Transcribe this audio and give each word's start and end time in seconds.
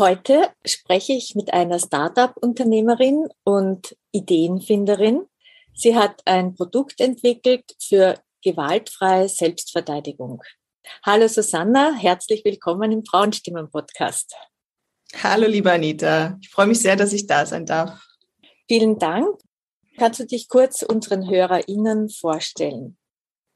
Heute 0.00 0.48
spreche 0.64 1.12
ich 1.12 1.34
mit 1.34 1.52
einer 1.52 1.78
Startup-Unternehmerin 1.78 3.28
und 3.44 3.94
Ideenfinderin. 4.12 5.26
Sie 5.74 5.94
hat 5.94 6.22
ein 6.24 6.54
Produkt 6.54 7.02
entwickelt 7.02 7.76
für 7.78 8.18
gewaltfreie 8.42 9.28
Selbstverteidigung. 9.28 10.42
Hallo 11.04 11.28
Susanna, 11.28 11.92
herzlich 11.92 12.46
willkommen 12.46 12.92
im 12.92 13.04
Frauenstimmen-Podcast. 13.04 14.34
Hallo 15.22 15.46
liebe 15.46 15.70
Anita, 15.70 16.38
ich 16.40 16.48
freue 16.48 16.68
mich 16.68 16.80
sehr, 16.80 16.96
dass 16.96 17.12
ich 17.12 17.26
da 17.26 17.44
sein 17.44 17.66
darf. 17.66 18.02
Vielen 18.68 18.98
Dank. 18.98 19.38
Kannst 19.98 20.18
du 20.18 20.24
dich 20.24 20.48
kurz 20.48 20.80
unseren 20.80 21.28
HörerInnen 21.28 22.08
vorstellen? 22.08 22.96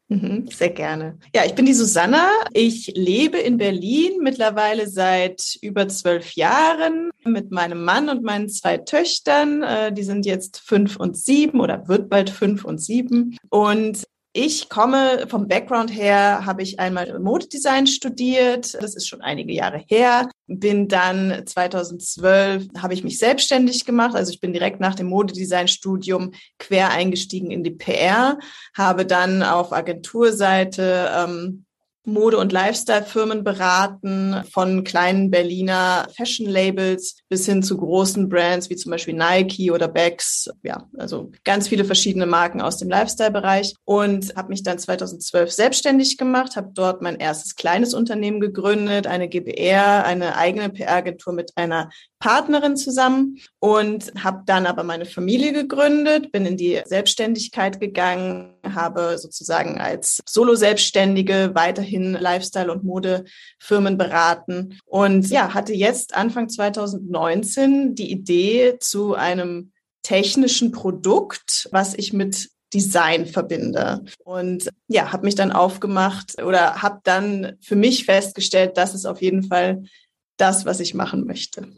Mhm, 0.09 0.49
sehr 0.49 0.71
gerne. 0.71 1.19
Ja, 1.35 1.45
ich 1.47 1.55
bin 1.55 1.65
die 1.65 1.73
Susanna. 1.73 2.29
Ich 2.53 2.93
lebe 2.95 3.39
in 3.39 3.57
Berlin 3.57 4.19
mittlerweile 4.21 4.87
seit 4.87 5.57
über 5.63 5.89
zwölf 5.89 6.33
Jahren 6.35 7.11
mit 7.25 7.51
meinem 7.51 7.85
Mann 7.85 8.11
und 8.11 8.23
meinen 8.23 8.49
zwei 8.51 8.77
Töchtern. 8.77 9.63
Äh, 9.63 9.93
die 9.93 10.03
sind 10.03 10.27
jetzt 10.27 10.61
fünf 10.61 10.97
und 10.97 11.17
sieben 11.17 11.61
oder 11.61 11.89
wird 11.89 12.11
bald 12.11 12.29
fünf 12.29 12.65
und 12.65 12.83
sieben. 12.83 13.39
Und 13.49 14.05
ich 14.37 14.69
komme 14.69 15.27
vom 15.29 15.47
Background 15.47 15.95
her, 15.95 16.45
habe 16.45 16.63
ich 16.63 16.81
einmal 16.81 17.21
Modedesign 17.21 17.87
studiert. 17.87 18.75
Das 18.75 18.97
ist 18.97 19.07
schon 19.07 19.21
einige 19.21 19.53
Jahre 19.53 19.85
her. 19.87 20.29
Bin 20.49 20.89
dann 20.89 21.47
2012 21.47 22.67
habe 22.77 22.95
ich 22.95 23.05
mich 23.05 23.21
selbstständig 23.21 23.85
gemacht. 23.85 24.17
Also 24.17 24.33
ich 24.33 24.41
bin 24.41 24.53
direkt 24.53 24.81
nach 24.81 24.97
dem 24.97 25.07
Modedesign-Studium 25.07 26.33
quer 26.59 26.91
eingestiegen 26.91 27.53
in 27.53 27.63
die 27.63 27.71
PR, 27.71 28.41
habe 28.77 29.07
dann 29.07 29.45
auf 29.45 29.73
Agenturseite 29.73 31.13
ähm, 31.17 31.64
Mode- 32.05 32.39
und 32.39 32.53
Lifestyle-Firmen 32.53 33.45
beraten, 33.45 34.43
von 34.51 34.85
kleinen 34.85 35.31
Berliner 35.31 36.07
Fashion-Labels 36.17 37.17
bis 37.29 37.47
hin 37.47 37.63
zu 37.63 37.77
großen 37.77 38.29
Brands 38.29 38.69
wie 38.69 38.77
zum 38.77 38.91
Beispiel 38.91 39.15
Nike 39.15 39.71
oder 39.71 39.89
Becks. 39.89 40.51
Ja, 40.63 40.89
also 40.99 41.33
ganz 41.45 41.69
viele 41.69 41.85
verschiedene 41.85 42.27
Marken 42.27 42.61
aus 42.61 42.77
dem 42.77 42.91
Lifestyle-Bereich 42.91 43.75
und 43.85 44.37
habe 44.37 44.49
mich 44.49 44.63
dann 44.63 44.79
2012 44.79 45.51
selbstständig 45.51 46.19
gemacht, 46.19 46.57
habe 46.57 46.71
dort 46.75 47.01
mein 47.01 47.17
erstes 47.17 47.57
kleines 47.57 47.95
Unternehmen 47.95 48.41
gegründet, 48.41 49.07
eine 49.07 49.29
GBR, 49.29 50.05
eine 50.05 50.37
eigene 50.37 50.69
PR-Agentur 50.69 51.33
mit 51.33 51.53
einer 51.57 51.91
Partnerin 52.19 52.77
zusammen 52.77 53.39
und 53.59 54.13
habe 54.23 54.43
dann 54.47 54.67
aber 54.67 54.83
meine 54.83 55.05
Familie 55.05 55.53
gegründet, 55.53 56.33
bin 56.33 56.47
in 56.47 56.57
die 56.57 56.81
Selbstständigkeit 56.85 57.81
gegangen, 57.81 58.55
habe 58.65 59.19
sozusagen 59.19 59.79
als 59.79 60.21
Solo-Selbstständige 60.27 61.51
weiterhin 61.55 61.94
Lifestyle- 62.03 62.73
und 62.73 62.85
Modefirmen 62.85 63.97
beraten 63.97 64.79
und 64.85 65.29
ja, 65.31 65.55
hatte 65.55 65.73
jetzt 65.73 66.15
Anfang 66.15 66.49
2019 66.49 67.95
die 67.95 68.11
Idee 68.11 68.79
zu 68.81 69.15
einem 69.15 69.73
technischen 70.03 70.73
Produkt, 70.73 71.69
was 71.73 71.95
ich 71.95 72.13
mit 72.13 72.51
Design 72.75 73.27
verbinde. 73.27 74.05
Und 74.25 74.69
ja, 74.89 75.13
habe 75.13 75.25
mich 75.25 75.37
dann 75.37 75.53
aufgemacht 75.53 76.43
oder 76.43 76.83
habe 76.83 77.01
dann 77.05 77.57
für 77.61 77.77
mich 77.77 78.05
festgestellt, 78.05 78.77
das 78.77 78.95
ist 78.95 79.07
auf 79.07 79.23
jeden 79.23 79.45
Fall 79.45 79.85
das, 80.37 80.67
was 80.67 80.81
ich 80.81 80.95
machen 80.95 81.25
möchte. 81.25 81.69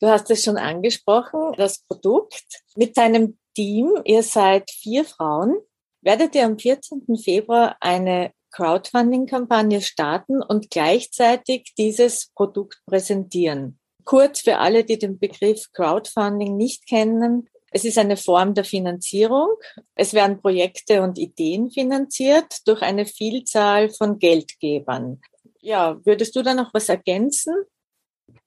Du 0.00 0.08
hast 0.08 0.30
es 0.30 0.44
schon 0.44 0.58
angesprochen, 0.58 1.54
das 1.56 1.78
Produkt. 1.78 2.44
Mit 2.76 2.96
deinem 2.96 3.38
Team, 3.54 3.90
ihr 4.04 4.22
seid 4.22 4.70
vier 4.70 5.04
Frauen, 5.04 5.56
werdet 6.02 6.34
ihr 6.34 6.44
am 6.44 6.58
14. 6.58 7.02
Februar 7.22 7.76
eine 7.80 8.32
Crowdfunding-Kampagne 8.50 9.80
starten 9.80 10.42
und 10.42 10.70
gleichzeitig 10.70 11.74
dieses 11.76 12.30
Produkt 12.34 12.80
präsentieren. 12.86 13.78
Kurz 14.04 14.40
für 14.40 14.58
alle, 14.58 14.84
die 14.84 14.98
den 14.98 15.18
Begriff 15.18 15.70
Crowdfunding 15.72 16.56
nicht 16.56 16.86
kennen. 16.86 17.48
Es 17.70 17.84
ist 17.84 17.98
eine 17.98 18.16
Form 18.16 18.54
der 18.54 18.64
Finanzierung. 18.64 19.48
Es 19.94 20.14
werden 20.14 20.40
Projekte 20.40 21.02
und 21.02 21.18
Ideen 21.18 21.70
finanziert 21.70 22.66
durch 22.66 22.80
eine 22.80 23.04
Vielzahl 23.04 23.90
von 23.90 24.18
Geldgebern. 24.18 25.20
Ja, 25.60 26.00
würdest 26.04 26.34
du 26.36 26.42
da 26.42 26.54
noch 26.54 26.72
was 26.72 26.88
ergänzen? 26.88 27.54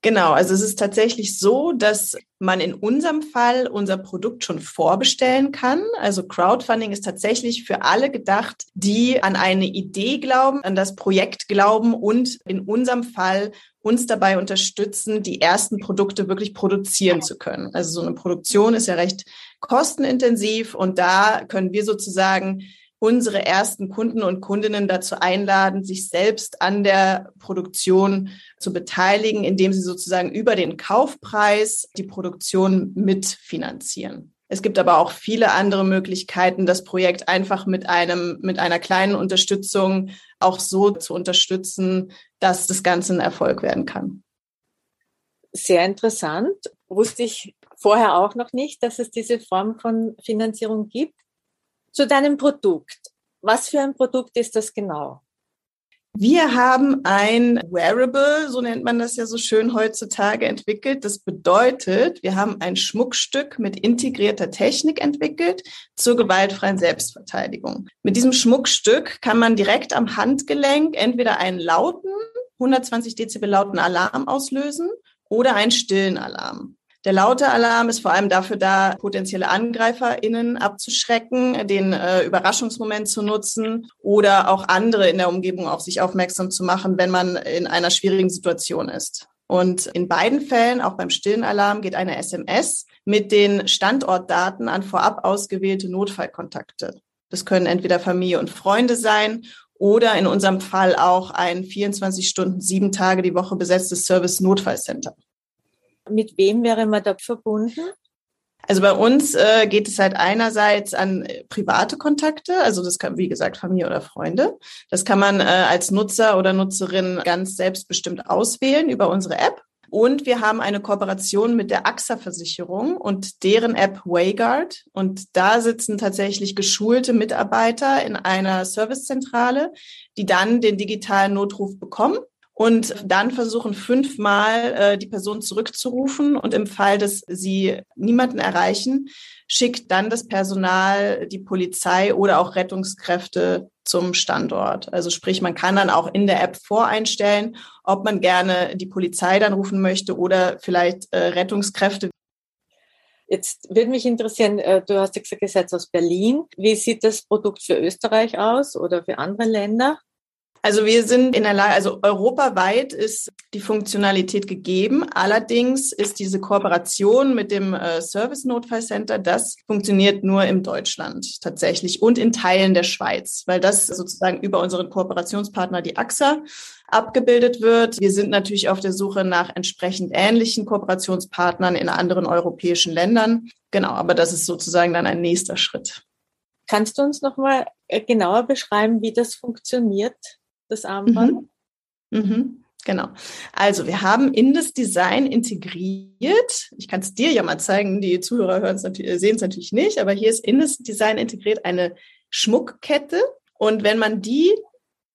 Genau, 0.03 0.31
also 0.31 0.55
es 0.55 0.61
ist 0.61 0.79
tatsächlich 0.79 1.37
so, 1.37 1.73
dass 1.73 2.17
man 2.39 2.59
in 2.59 2.73
unserem 2.73 3.21
Fall 3.21 3.67
unser 3.67 3.97
Produkt 3.97 4.43
schon 4.43 4.59
vorbestellen 4.59 5.51
kann. 5.51 5.83
Also 5.99 6.23
Crowdfunding 6.23 6.91
ist 6.91 7.05
tatsächlich 7.05 7.65
für 7.65 7.83
alle 7.83 8.09
gedacht, 8.09 8.63
die 8.73 9.21
an 9.21 9.35
eine 9.35 9.67
Idee 9.67 10.17
glauben, 10.17 10.63
an 10.63 10.73
das 10.73 10.95
Projekt 10.95 11.47
glauben 11.47 11.93
und 11.93 12.39
in 12.45 12.61
unserem 12.61 13.03
Fall 13.03 13.51
uns 13.83 14.07
dabei 14.07 14.39
unterstützen, 14.39 15.21
die 15.21 15.39
ersten 15.39 15.77
Produkte 15.77 16.27
wirklich 16.27 16.55
produzieren 16.55 17.21
zu 17.21 17.37
können. 17.37 17.69
Also 17.75 18.01
so 18.01 18.01
eine 18.01 18.15
Produktion 18.15 18.73
ist 18.73 18.87
ja 18.87 18.95
recht 18.95 19.23
kostenintensiv 19.59 20.73
und 20.73 20.97
da 20.97 21.43
können 21.47 21.73
wir 21.73 21.85
sozusagen 21.85 22.63
unsere 23.01 23.43
ersten 23.43 23.89
Kunden 23.89 24.21
und 24.21 24.41
Kundinnen 24.41 24.87
dazu 24.87 25.15
einladen, 25.19 25.83
sich 25.83 26.07
selbst 26.07 26.61
an 26.61 26.83
der 26.83 27.33
Produktion 27.39 28.29
zu 28.59 28.71
beteiligen, 28.71 29.43
indem 29.43 29.73
sie 29.73 29.81
sozusagen 29.81 30.29
über 30.29 30.55
den 30.55 30.77
Kaufpreis 30.77 31.89
die 31.97 32.03
Produktion 32.03 32.91
mitfinanzieren. 32.93 34.35
Es 34.49 34.61
gibt 34.61 34.77
aber 34.77 34.99
auch 34.99 35.11
viele 35.11 35.51
andere 35.51 35.83
Möglichkeiten, 35.83 36.67
das 36.67 36.83
Projekt 36.83 37.27
einfach 37.27 37.65
mit 37.65 37.89
einem, 37.89 38.37
mit 38.41 38.59
einer 38.59 38.77
kleinen 38.77 39.15
Unterstützung 39.15 40.11
auch 40.39 40.59
so 40.59 40.91
zu 40.91 41.15
unterstützen, 41.15 42.11
dass 42.37 42.67
das 42.67 42.83
Ganze 42.83 43.13
ein 43.13 43.19
Erfolg 43.19 43.63
werden 43.63 43.85
kann. 43.85 44.23
Sehr 45.53 45.85
interessant. 45.85 46.55
Wusste 46.87 47.23
ich 47.23 47.55
vorher 47.77 48.15
auch 48.15 48.35
noch 48.35 48.53
nicht, 48.53 48.83
dass 48.83 48.99
es 48.99 49.09
diese 49.09 49.39
Form 49.39 49.79
von 49.79 50.15
Finanzierung 50.23 50.87
gibt. 50.87 51.15
Zu 51.91 52.07
deinem 52.07 52.37
Produkt. 52.37 52.99
Was 53.41 53.69
für 53.69 53.81
ein 53.81 53.93
Produkt 53.93 54.37
ist 54.37 54.55
das 54.55 54.73
genau? 54.73 55.21
Wir 56.13 56.53
haben 56.53 57.01
ein 57.05 57.61
Wearable, 57.71 58.49
so 58.49 58.59
nennt 58.59 58.83
man 58.83 58.99
das 58.99 59.15
ja 59.15 59.25
so 59.25 59.37
schön 59.37 59.73
heutzutage, 59.73 60.45
entwickelt. 60.45 61.05
Das 61.05 61.19
bedeutet, 61.19 62.21
wir 62.21 62.35
haben 62.35 62.57
ein 62.59 62.75
Schmuckstück 62.75 63.59
mit 63.59 63.79
integrierter 63.79 64.51
Technik 64.51 65.01
entwickelt 65.01 65.63
zur 65.95 66.17
gewaltfreien 66.17 66.77
Selbstverteidigung. 66.77 67.87
Mit 68.03 68.17
diesem 68.17 68.33
Schmuckstück 68.33 69.21
kann 69.21 69.39
man 69.39 69.55
direkt 69.55 69.93
am 69.93 70.17
Handgelenk 70.17 70.95
entweder 70.97 71.39
einen 71.39 71.59
lauten, 71.59 72.11
120 72.59 73.15
Dezibel 73.15 73.49
lauten 73.49 73.79
Alarm 73.79 74.27
auslösen 74.27 74.89
oder 75.29 75.55
einen 75.55 75.71
stillen 75.71 76.17
Alarm. 76.17 76.75
Der 77.03 77.13
laute 77.13 77.49
Alarm 77.49 77.89
ist 77.89 78.01
vor 78.01 78.11
allem 78.11 78.29
dafür 78.29 78.57
da, 78.57 78.95
potenzielle 78.99 79.49
AngreiferInnen 79.49 80.57
abzuschrecken, 80.57 81.67
den 81.67 81.93
äh, 81.93 82.23
Überraschungsmoment 82.23 83.07
zu 83.07 83.23
nutzen 83.23 83.87
oder 83.97 84.51
auch 84.51 84.67
andere 84.67 85.09
in 85.09 85.17
der 85.17 85.29
Umgebung 85.29 85.67
auf 85.67 85.81
sich 85.81 85.99
aufmerksam 85.99 86.51
zu 86.51 86.63
machen, 86.63 86.99
wenn 86.99 87.09
man 87.09 87.37
in 87.37 87.65
einer 87.65 87.89
schwierigen 87.89 88.29
Situation 88.29 88.87
ist. 88.87 89.27
Und 89.47 89.87
in 89.87 90.07
beiden 90.07 90.41
Fällen, 90.41 90.79
auch 90.79 90.93
beim 90.93 91.09
stillen 91.09 91.43
Alarm, 91.43 91.81
geht 91.81 91.95
eine 91.95 92.17
SMS 92.17 92.85
mit 93.03 93.31
den 93.31 93.67
Standortdaten 93.67 94.69
an 94.69 94.83
vorab 94.83 95.25
ausgewählte 95.25 95.89
Notfallkontakte. 95.89 97.01
Das 97.29 97.45
können 97.45 97.65
entweder 97.65 97.99
Familie 97.99 98.39
und 98.39 98.51
Freunde 98.51 98.95
sein 98.95 99.43
oder 99.73 100.13
in 100.13 100.27
unserem 100.27 100.61
Fall 100.61 100.95
auch 100.95 101.31
ein 101.31 101.63
24 101.63 102.29
Stunden, 102.29 102.61
sieben 102.61 102.91
Tage 102.91 103.23
die 103.23 103.33
Woche 103.33 103.55
besetztes 103.55 104.05
Service-Notfallcenter. 104.05 105.15
Mit 106.11 106.37
wem 106.37 106.63
wäre 106.63 106.85
man 106.85 107.03
da 107.03 107.15
verbunden? 107.19 107.81
Also 108.67 108.81
bei 108.81 108.93
uns 108.93 109.33
äh, 109.33 109.67
geht 109.67 109.87
es 109.87 109.99
halt 109.99 110.15
einerseits 110.15 110.93
an 110.93 111.27
private 111.49 111.97
Kontakte, 111.97 112.61
also 112.61 112.83
das 112.83 112.99
kann, 112.99 113.17
wie 113.17 113.27
gesagt, 113.27 113.57
Familie 113.57 113.87
oder 113.87 114.01
Freunde. 114.01 114.57
Das 114.89 115.03
kann 115.03 115.19
man 115.19 115.39
äh, 115.39 115.43
als 115.43 115.91
Nutzer 115.91 116.37
oder 116.37 116.53
Nutzerin 116.53 117.19
ganz 117.23 117.55
selbstbestimmt 117.55 118.29
auswählen 118.29 118.89
über 118.89 119.09
unsere 119.09 119.37
App. 119.37 119.63
Und 119.89 120.25
wir 120.25 120.39
haben 120.39 120.61
eine 120.61 120.79
Kooperation 120.79 121.57
mit 121.57 121.69
der 121.69 121.85
AXA-Versicherung 121.85 122.95
und 122.95 123.43
deren 123.43 123.75
App 123.75 123.99
Wayguard. 124.05 124.85
Und 124.93 125.35
da 125.35 125.59
sitzen 125.59 125.97
tatsächlich 125.97 126.55
geschulte 126.55 127.11
Mitarbeiter 127.11 128.01
in 128.05 128.15
einer 128.15 128.63
Servicezentrale, 128.63 129.73
die 130.15 130.25
dann 130.25 130.61
den 130.61 130.77
digitalen 130.77 131.33
Notruf 131.33 131.77
bekommen 131.77 132.19
und 132.53 132.93
dann 133.05 133.31
versuchen 133.31 133.73
fünfmal 133.73 134.73
äh, 134.73 134.97
die 134.97 135.07
Person 135.07 135.41
zurückzurufen 135.41 136.35
und 136.35 136.53
im 136.53 136.67
Fall, 136.67 136.97
dass 136.97 137.21
sie 137.27 137.81
niemanden 137.95 138.39
erreichen, 138.39 139.07
schickt 139.47 139.89
dann 139.89 140.09
das 140.09 140.27
Personal, 140.27 141.27
die 141.27 141.39
Polizei 141.39 142.13
oder 142.13 142.39
auch 142.39 142.55
Rettungskräfte 142.55 143.69
zum 143.83 144.13
Standort. 144.13 144.93
Also 144.93 145.09
sprich, 145.09 145.41
man 145.41 145.55
kann 145.55 145.75
dann 145.75 145.89
auch 145.89 146.13
in 146.13 146.27
der 146.27 146.43
App 146.43 146.57
voreinstellen, 146.57 147.57
ob 147.83 148.05
man 148.05 148.21
gerne 148.21 148.75
die 148.75 148.85
Polizei 148.85 149.39
dann 149.39 149.53
rufen 149.53 149.81
möchte 149.81 150.17
oder 150.17 150.59
vielleicht 150.59 151.07
äh, 151.11 151.17
Rettungskräfte. 151.17 152.11
Jetzt 153.27 153.69
würde 153.69 153.89
mich 153.89 154.05
interessieren, 154.05 154.59
äh, 154.59 154.83
du 154.85 154.99
hast 154.99 155.15
ja 155.15 155.21
gesagt, 155.21 155.41
ihr 155.41 155.47
seid 155.47 155.73
aus 155.73 155.87
Berlin. 155.87 156.43
Wie 156.57 156.75
sieht 156.75 157.03
das 157.03 157.21
Produkt 157.21 157.63
für 157.63 157.79
Österreich 157.79 158.37
aus 158.37 158.75
oder 158.75 159.03
für 159.03 159.17
andere 159.17 159.47
Länder? 159.47 159.99
Also 160.63 160.85
wir 160.85 161.03
sind 161.03 161.35
in 161.35 161.41
der 161.41 161.53
Lage, 161.53 161.73
also 161.73 161.99
europaweit 162.03 162.93
ist 162.93 163.31
die 163.55 163.59
Funktionalität 163.59 164.47
gegeben. 164.47 165.03
Allerdings 165.11 165.91
ist 165.91 166.19
diese 166.19 166.39
Kooperation 166.39 167.33
mit 167.33 167.49
dem 167.49 167.73
äh, 167.73 167.99
Service 167.99 168.45
Notfallcenter, 168.45 169.17
das 169.17 169.55
funktioniert 169.65 170.23
nur 170.23 170.45
im 170.45 170.61
Deutschland 170.61 171.41
tatsächlich 171.41 172.03
und 172.03 172.19
in 172.19 172.31
Teilen 172.31 172.75
der 172.75 172.83
Schweiz, 172.83 173.43
weil 173.47 173.59
das 173.59 173.87
sozusagen 173.87 174.41
über 174.41 174.59
unseren 174.59 174.91
Kooperationspartner, 174.91 175.81
die 175.81 175.97
AXA, 175.97 176.43
abgebildet 176.87 177.61
wird. 177.61 177.99
Wir 177.99 178.11
sind 178.11 178.29
natürlich 178.29 178.69
auf 178.69 178.79
der 178.79 178.93
Suche 178.93 179.23
nach 179.23 179.55
entsprechend 179.55 180.11
ähnlichen 180.13 180.65
Kooperationspartnern 180.65 181.75
in 181.75 181.89
anderen 181.89 182.27
europäischen 182.27 182.93
Ländern. 182.93 183.49
Genau, 183.71 183.91
aber 183.91 184.13
das 184.13 184.31
ist 184.31 184.45
sozusagen 184.45 184.93
dann 184.93 185.07
ein 185.07 185.21
nächster 185.21 185.57
Schritt. 185.57 186.03
Kannst 186.67 186.99
du 186.99 187.01
uns 187.01 187.21
noch 187.21 187.37
mal 187.37 187.65
äh, 187.87 188.01
genauer 188.01 188.43
beschreiben, 188.43 189.01
wie 189.01 189.11
das 189.11 189.33
funktioniert? 189.33 190.15
Das 190.71 190.85
Armband? 190.85 191.49
Mhm. 192.09 192.19
Mhm. 192.19 192.63
Genau. 192.83 193.09
Also 193.53 193.85
wir 193.85 194.01
haben 194.01 194.33
in 194.33 194.53
das 194.53 194.73
Design 194.73 195.27
integriert. 195.27 196.71
Ich 196.77 196.87
kann 196.87 197.01
es 197.01 197.13
dir 197.13 197.31
ja 197.31 197.43
mal 197.43 197.59
zeigen. 197.59 198.01
Die 198.01 198.19
Zuhörer 198.19 198.61
hören 198.61 198.75
es 198.75 198.83
natürlich, 198.83 199.19
sehen 199.19 199.35
es 199.35 199.41
natürlich 199.41 199.71
nicht, 199.71 199.99
aber 199.99 200.13
hier 200.13 200.29
ist 200.29 200.43
in 200.43 200.59
das 200.59 200.77
Design 200.77 201.17
integriert 201.17 201.63
eine 201.63 201.95
Schmuckkette. 202.29 203.21
Und 203.59 203.83
wenn 203.83 203.99
man 203.99 204.21
die 204.21 204.51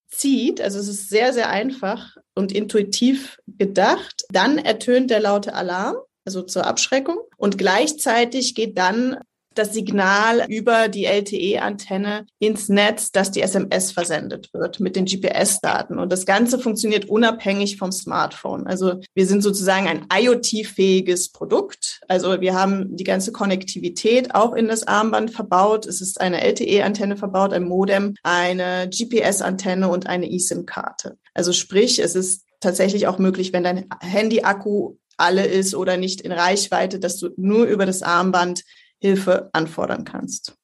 zieht, 0.08 0.60
also 0.60 0.78
es 0.78 0.86
ist 0.86 1.08
sehr, 1.08 1.32
sehr 1.32 1.50
einfach 1.50 2.16
und 2.34 2.52
intuitiv 2.52 3.38
gedacht, 3.46 4.24
dann 4.30 4.58
ertönt 4.58 5.10
der 5.10 5.20
laute 5.20 5.54
Alarm, 5.54 5.96
also 6.24 6.42
zur 6.42 6.66
Abschreckung. 6.66 7.18
Und 7.36 7.58
gleichzeitig 7.58 8.54
geht 8.54 8.78
dann 8.78 9.18
das 9.58 9.72
Signal 9.72 10.44
über 10.48 10.88
die 10.88 11.04
LTE-Antenne 11.04 12.26
ins 12.38 12.68
Netz, 12.68 13.10
dass 13.10 13.30
die 13.30 13.42
SMS 13.42 13.92
versendet 13.92 14.52
wird 14.52 14.80
mit 14.80 14.96
den 14.96 15.06
GPS-Daten. 15.06 15.98
Und 15.98 16.12
das 16.12 16.26
Ganze 16.26 16.58
funktioniert 16.58 17.06
unabhängig 17.06 17.76
vom 17.76 17.92
Smartphone. 17.92 18.66
Also 18.66 19.00
wir 19.14 19.26
sind 19.26 19.42
sozusagen 19.42 19.88
ein 19.88 20.06
IoT-fähiges 20.12 21.32
Produkt. 21.32 22.00
Also 22.08 22.40
wir 22.40 22.54
haben 22.54 22.96
die 22.96 23.04
ganze 23.04 23.32
Konnektivität 23.32 24.34
auch 24.34 24.54
in 24.54 24.68
das 24.68 24.86
Armband 24.86 25.30
verbaut. 25.30 25.86
Es 25.86 26.00
ist 26.00 26.20
eine 26.20 26.42
LTE-Antenne 26.42 27.16
verbaut, 27.16 27.52
ein 27.52 27.64
Modem, 27.64 28.14
eine 28.22 28.88
GPS-Antenne 28.88 29.88
und 29.88 30.06
eine 30.06 30.30
eSIM-Karte. 30.30 31.18
Also 31.34 31.52
sprich, 31.52 31.98
es 31.98 32.14
ist 32.14 32.44
tatsächlich 32.60 33.06
auch 33.06 33.18
möglich, 33.18 33.52
wenn 33.52 33.64
dein 33.64 33.86
Handy-Akku 34.00 34.96
alle 35.16 35.46
ist 35.46 35.74
oder 35.74 35.96
nicht 35.96 36.20
in 36.20 36.32
Reichweite, 36.32 36.98
dass 36.98 37.18
du 37.18 37.30
nur 37.36 37.66
über 37.66 37.86
das 37.86 38.02
Armband 38.02 38.64
Hilfe 39.00 39.50
anfordern 39.52 40.04
kannst. 40.04 40.56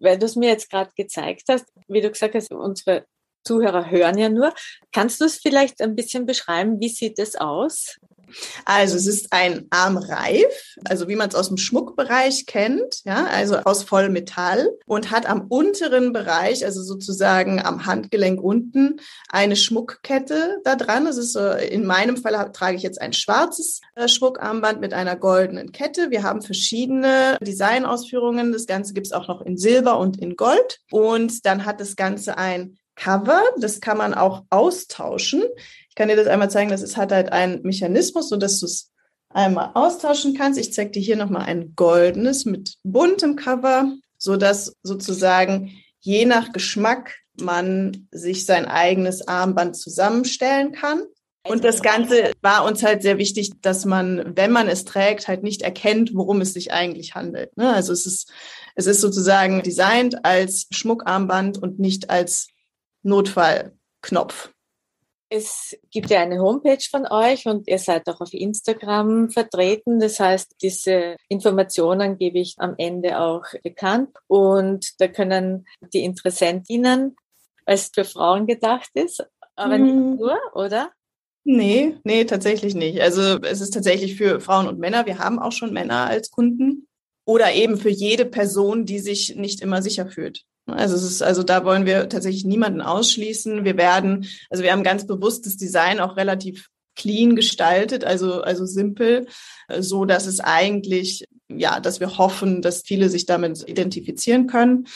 Weil 0.00 0.18
du 0.18 0.26
es 0.26 0.36
mir 0.36 0.48
jetzt 0.48 0.70
gerade 0.70 0.90
gezeigt 0.96 1.44
hast, 1.48 1.66
wie 1.88 2.00
du 2.00 2.10
gesagt 2.10 2.34
hast, 2.34 2.52
unsere 2.52 3.06
Zuhörer 3.44 3.90
hören 3.90 4.18
ja 4.18 4.28
nur. 4.28 4.54
Kannst 4.92 5.20
du 5.20 5.26
es 5.26 5.36
vielleicht 5.36 5.80
ein 5.80 5.94
bisschen 5.94 6.26
beschreiben? 6.26 6.80
Wie 6.80 6.88
sieht 6.88 7.18
es 7.18 7.36
aus? 7.36 7.98
Also 8.64 8.96
es 8.96 9.06
ist 9.06 9.32
ein 9.32 9.66
Armreif, 9.70 10.76
also 10.84 11.08
wie 11.08 11.16
man 11.16 11.28
es 11.28 11.34
aus 11.34 11.48
dem 11.48 11.56
Schmuckbereich 11.56 12.46
kennt, 12.46 13.02
ja, 13.04 13.24
also 13.24 13.56
aus 13.58 13.82
Vollmetall 13.82 14.70
und 14.86 15.10
hat 15.10 15.26
am 15.26 15.46
unteren 15.48 16.12
Bereich, 16.12 16.64
also 16.64 16.82
sozusagen 16.82 17.60
am 17.64 17.86
Handgelenk 17.86 18.42
unten, 18.42 19.00
eine 19.28 19.56
Schmuckkette 19.56 20.60
da 20.64 20.76
dran. 20.76 21.06
Es 21.06 21.16
ist 21.16 21.36
in 21.36 21.84
meinem 21.84 22.16
Fall 22.16 22.52
trage 22.52 22.76
ich 22.76 22.82
jetzt 22.82 23.00
ein 23.00 23.12
schwarzes 23.12 23.80
äh, 23.94 24.08
Schmuckarmband 24.08 24.80
mit 24.80 24.92
einer 24.92 25.16
goldenen 25.16 25.72
Kette. 25.72 26.10
Wir 26.10 26.22
haben 26.22 26.42
verschiedene 26.42 27.38
Designausführungen. 27.40 28.52
Das 28.52 28.66
Ganze 28.66 28.94
gibt 28.94 29.06
es 29.06 29.12
auch 29.12 29.28
noch 29.28 29.40
in 29.42 29.56
Silber 29.56 29.98
und 29.98 30.20
in 30.20 30.36
Gold. 30.36 30.80
Und 30.90 31.46
dann 31.46 31.64
hat 31.64 31.80
das 31.80 31.96
Ganze 31.96 32.38
ein 32.38 32.78
Cover. 32.96 33.42
Das 33.58 33.80
kann 33.80 33.98
man 33.98 34.14
auch 34.14 34.44
austauschen. 34.50 35.42
Ich 35.88 35.94
kann 35.94 36.08
dir 36.08 36.16
das 36.16 36.26
einmal 36.26 36.50
zeigen. 36.50 36.70
Das 36.70 36.82
ist, 36.82 36.96
hat 36.96 37.12
halt 37.12 37.32
einen 37.32 37.62
Mechanismus, 37.62 38.28
so 38.28 38.36
dass 38.36 38.60
du 38.60 38.66
es 38.66 38.90
einmal 39.30 39.70
austauschen 39.74 40.34
kannst. 40.34 40.58
Ich 40.58 40.72
zeige 40.72 40.92
dir 40.92 41.02
hier 41.02 41.16
nochmal 41.16 41.46
ein 41.46 41.74
goldenes 41.74 42.44
mit 42.44 42.76
buntem 42.82 43.36
Cover, 43.36 43.92
so 44.16 44.36
dass 44.36 44.74
sozusagen 44.82 45.72
je 46.00 46.24
nach 46.24 46.52
Geschmack 46.52 47.16
man 47.40 48.06
sich 48.10 48.46
sein 48.46 48.66
eigenes 48.66 49.26
Armband 49.26 49.76
zusammenstellen 49.76 50.72
kann. 50.72 51.02
Und 51.46 51.62
das 51.62 51.82
Ganze 51.82 52.32
war 52.40 52.64
uns 52.64 52.82
halt 52.82 53.02
sehr 53.02 53.18
wichtig, 53.18 53.52
dass 53.60 53.84
man, 53.84 54.34
wenn 54.34 54.50
man 54.50 54.66
es 54.66 54.84
trägt, 54.86 55.28
halt 55.28 55.42
nicht 55.42 55.60
erkennt, 55.60 56.14
worum 56.14 56.40
es 56.40 56.54
sich 56.54 56.72
eigentlich 56.72 57.14
handelt. 57.14 57.54
Ne? 57.56 57.70
Also 57.70 57.92
es 57.92 58.06
ist, 58.06 58.32
es 58.76 58.86
ist 58.86 59.02
sozusagen 59.02 59.62
designt 59.62 60.24
als 60.24 60.66
Schmuckarmband 60.70 61.58
und 61.58 61.78
nicht 61.78 62.08
als 62.08 62.48
Notfallknopf. 63.04 64.50
Es 65.30 65.76
gibt 65.90 66.10
ja 66.10 66.20
eine 66.20 66.38
Homepage 66.38 66.84
von 66.90 67.06
euch 67.06 67.46
und 67.46 67.66
ihr 67.66 67.78
seid 67.78 68.08
auch 68.08 68.20
auf 68.20 68.32
Instagram 68.32 69.30
vertreten. 69.30 69.98
Das 69.98 70.20
heißt, 70.20 70.54
diese 70.62 71.16
Informationen 71.28 72.18
gebe 72.18 72.38
ich 72.38 72.54
am 72.58 72.74
Ende 72.78 73.18
auch 73.18 73.44
bekannt 73.62 74.10
und 74.26 75.00
da 75.00 75.08
können 75.08 75.66
die 75.92 76.04
Interessentinnen, 76.04 77.16
weil 77.66 77.74
es 77.74 77.90
für 77.92 78.04
Frauen 78.04 78.46
gedacht 78.46 78.90
ist, 78.94 79.24
aber 79.56 79.78
mhm. 79.78 79.84
nicht 79.84 80.20
nur, 80.20 80.38
oder? 80.54 80.92
Nee, 81.44 81.96
nee, 82.04 82.24
tatsächlich 82.24 82.74
nicht. 82.74 83.00
Also 83.00 83.40
es 83.42 83.60
ist 83.60 83.74
tatsächlich 83.74 84.16
für 84.16 84.40
Frauen 84.40 84.66
und 84.66 84.78
Männer. 84.78 85.04
Wir 85.04 85.18
haben 85.18 85.38
auch 85.38 85.52
schon 85.52 85.72
Männer 85.72 86.06
als 86.06 86.30
Kunden 86.30 86.86
oder 87.26 87.52
eben 87.52 87.76
für 87.76 87.90
jede 87.90 88.24
Person, 88.24 88.86
die 88.86 88.98
sich 88.98 89.36
nicht 89.36 89.60
immer 89.60 89.82
sicher 89.82 90.06
fühlt. 90.06 90.44
Also 90.66 90.96
es 90.96 91.02
ist, 91.02 91.22
also 91.22 91.42
da 91.42 91.64
wollen 91.64 91.84
wir 91.84 92.08
tatsächlich 92.08 92.44
niemanden 92.44 92.80
ausschließen. 92.80 93.64
Wir 93.64 93.76
werden, 93.76 94.26
also 94.50 94.62
wir 94.62 94.72
haben 94.72 94.82
ganz 94.82 95.06
bewusst 95.06 95.46
das 95.46 95.56
Design 95.56 96.00
auch 96.00 96.16
relativ 96.16 96.70
clean 96.96 97.36
gestaltet, 97.36 98.04
also, 98.04 98.42
also 98.42 98.66
simpel, 98.66 99.26
so 99.78 100.04
dass 100.04 100.26
es 100.26 100.40
eigentlich, 100.40 101.26
ja, 101.48 101.80
dass 101.80 102.00
wir 102.00 102.18
hoffen, 102.18 102.62
dass 102.62 102.82
viele 102.82 103.08
sich 103.08 103.26
damit 103.26 103.68
identifizieren 103.68 104.46
können. 104.46 104.86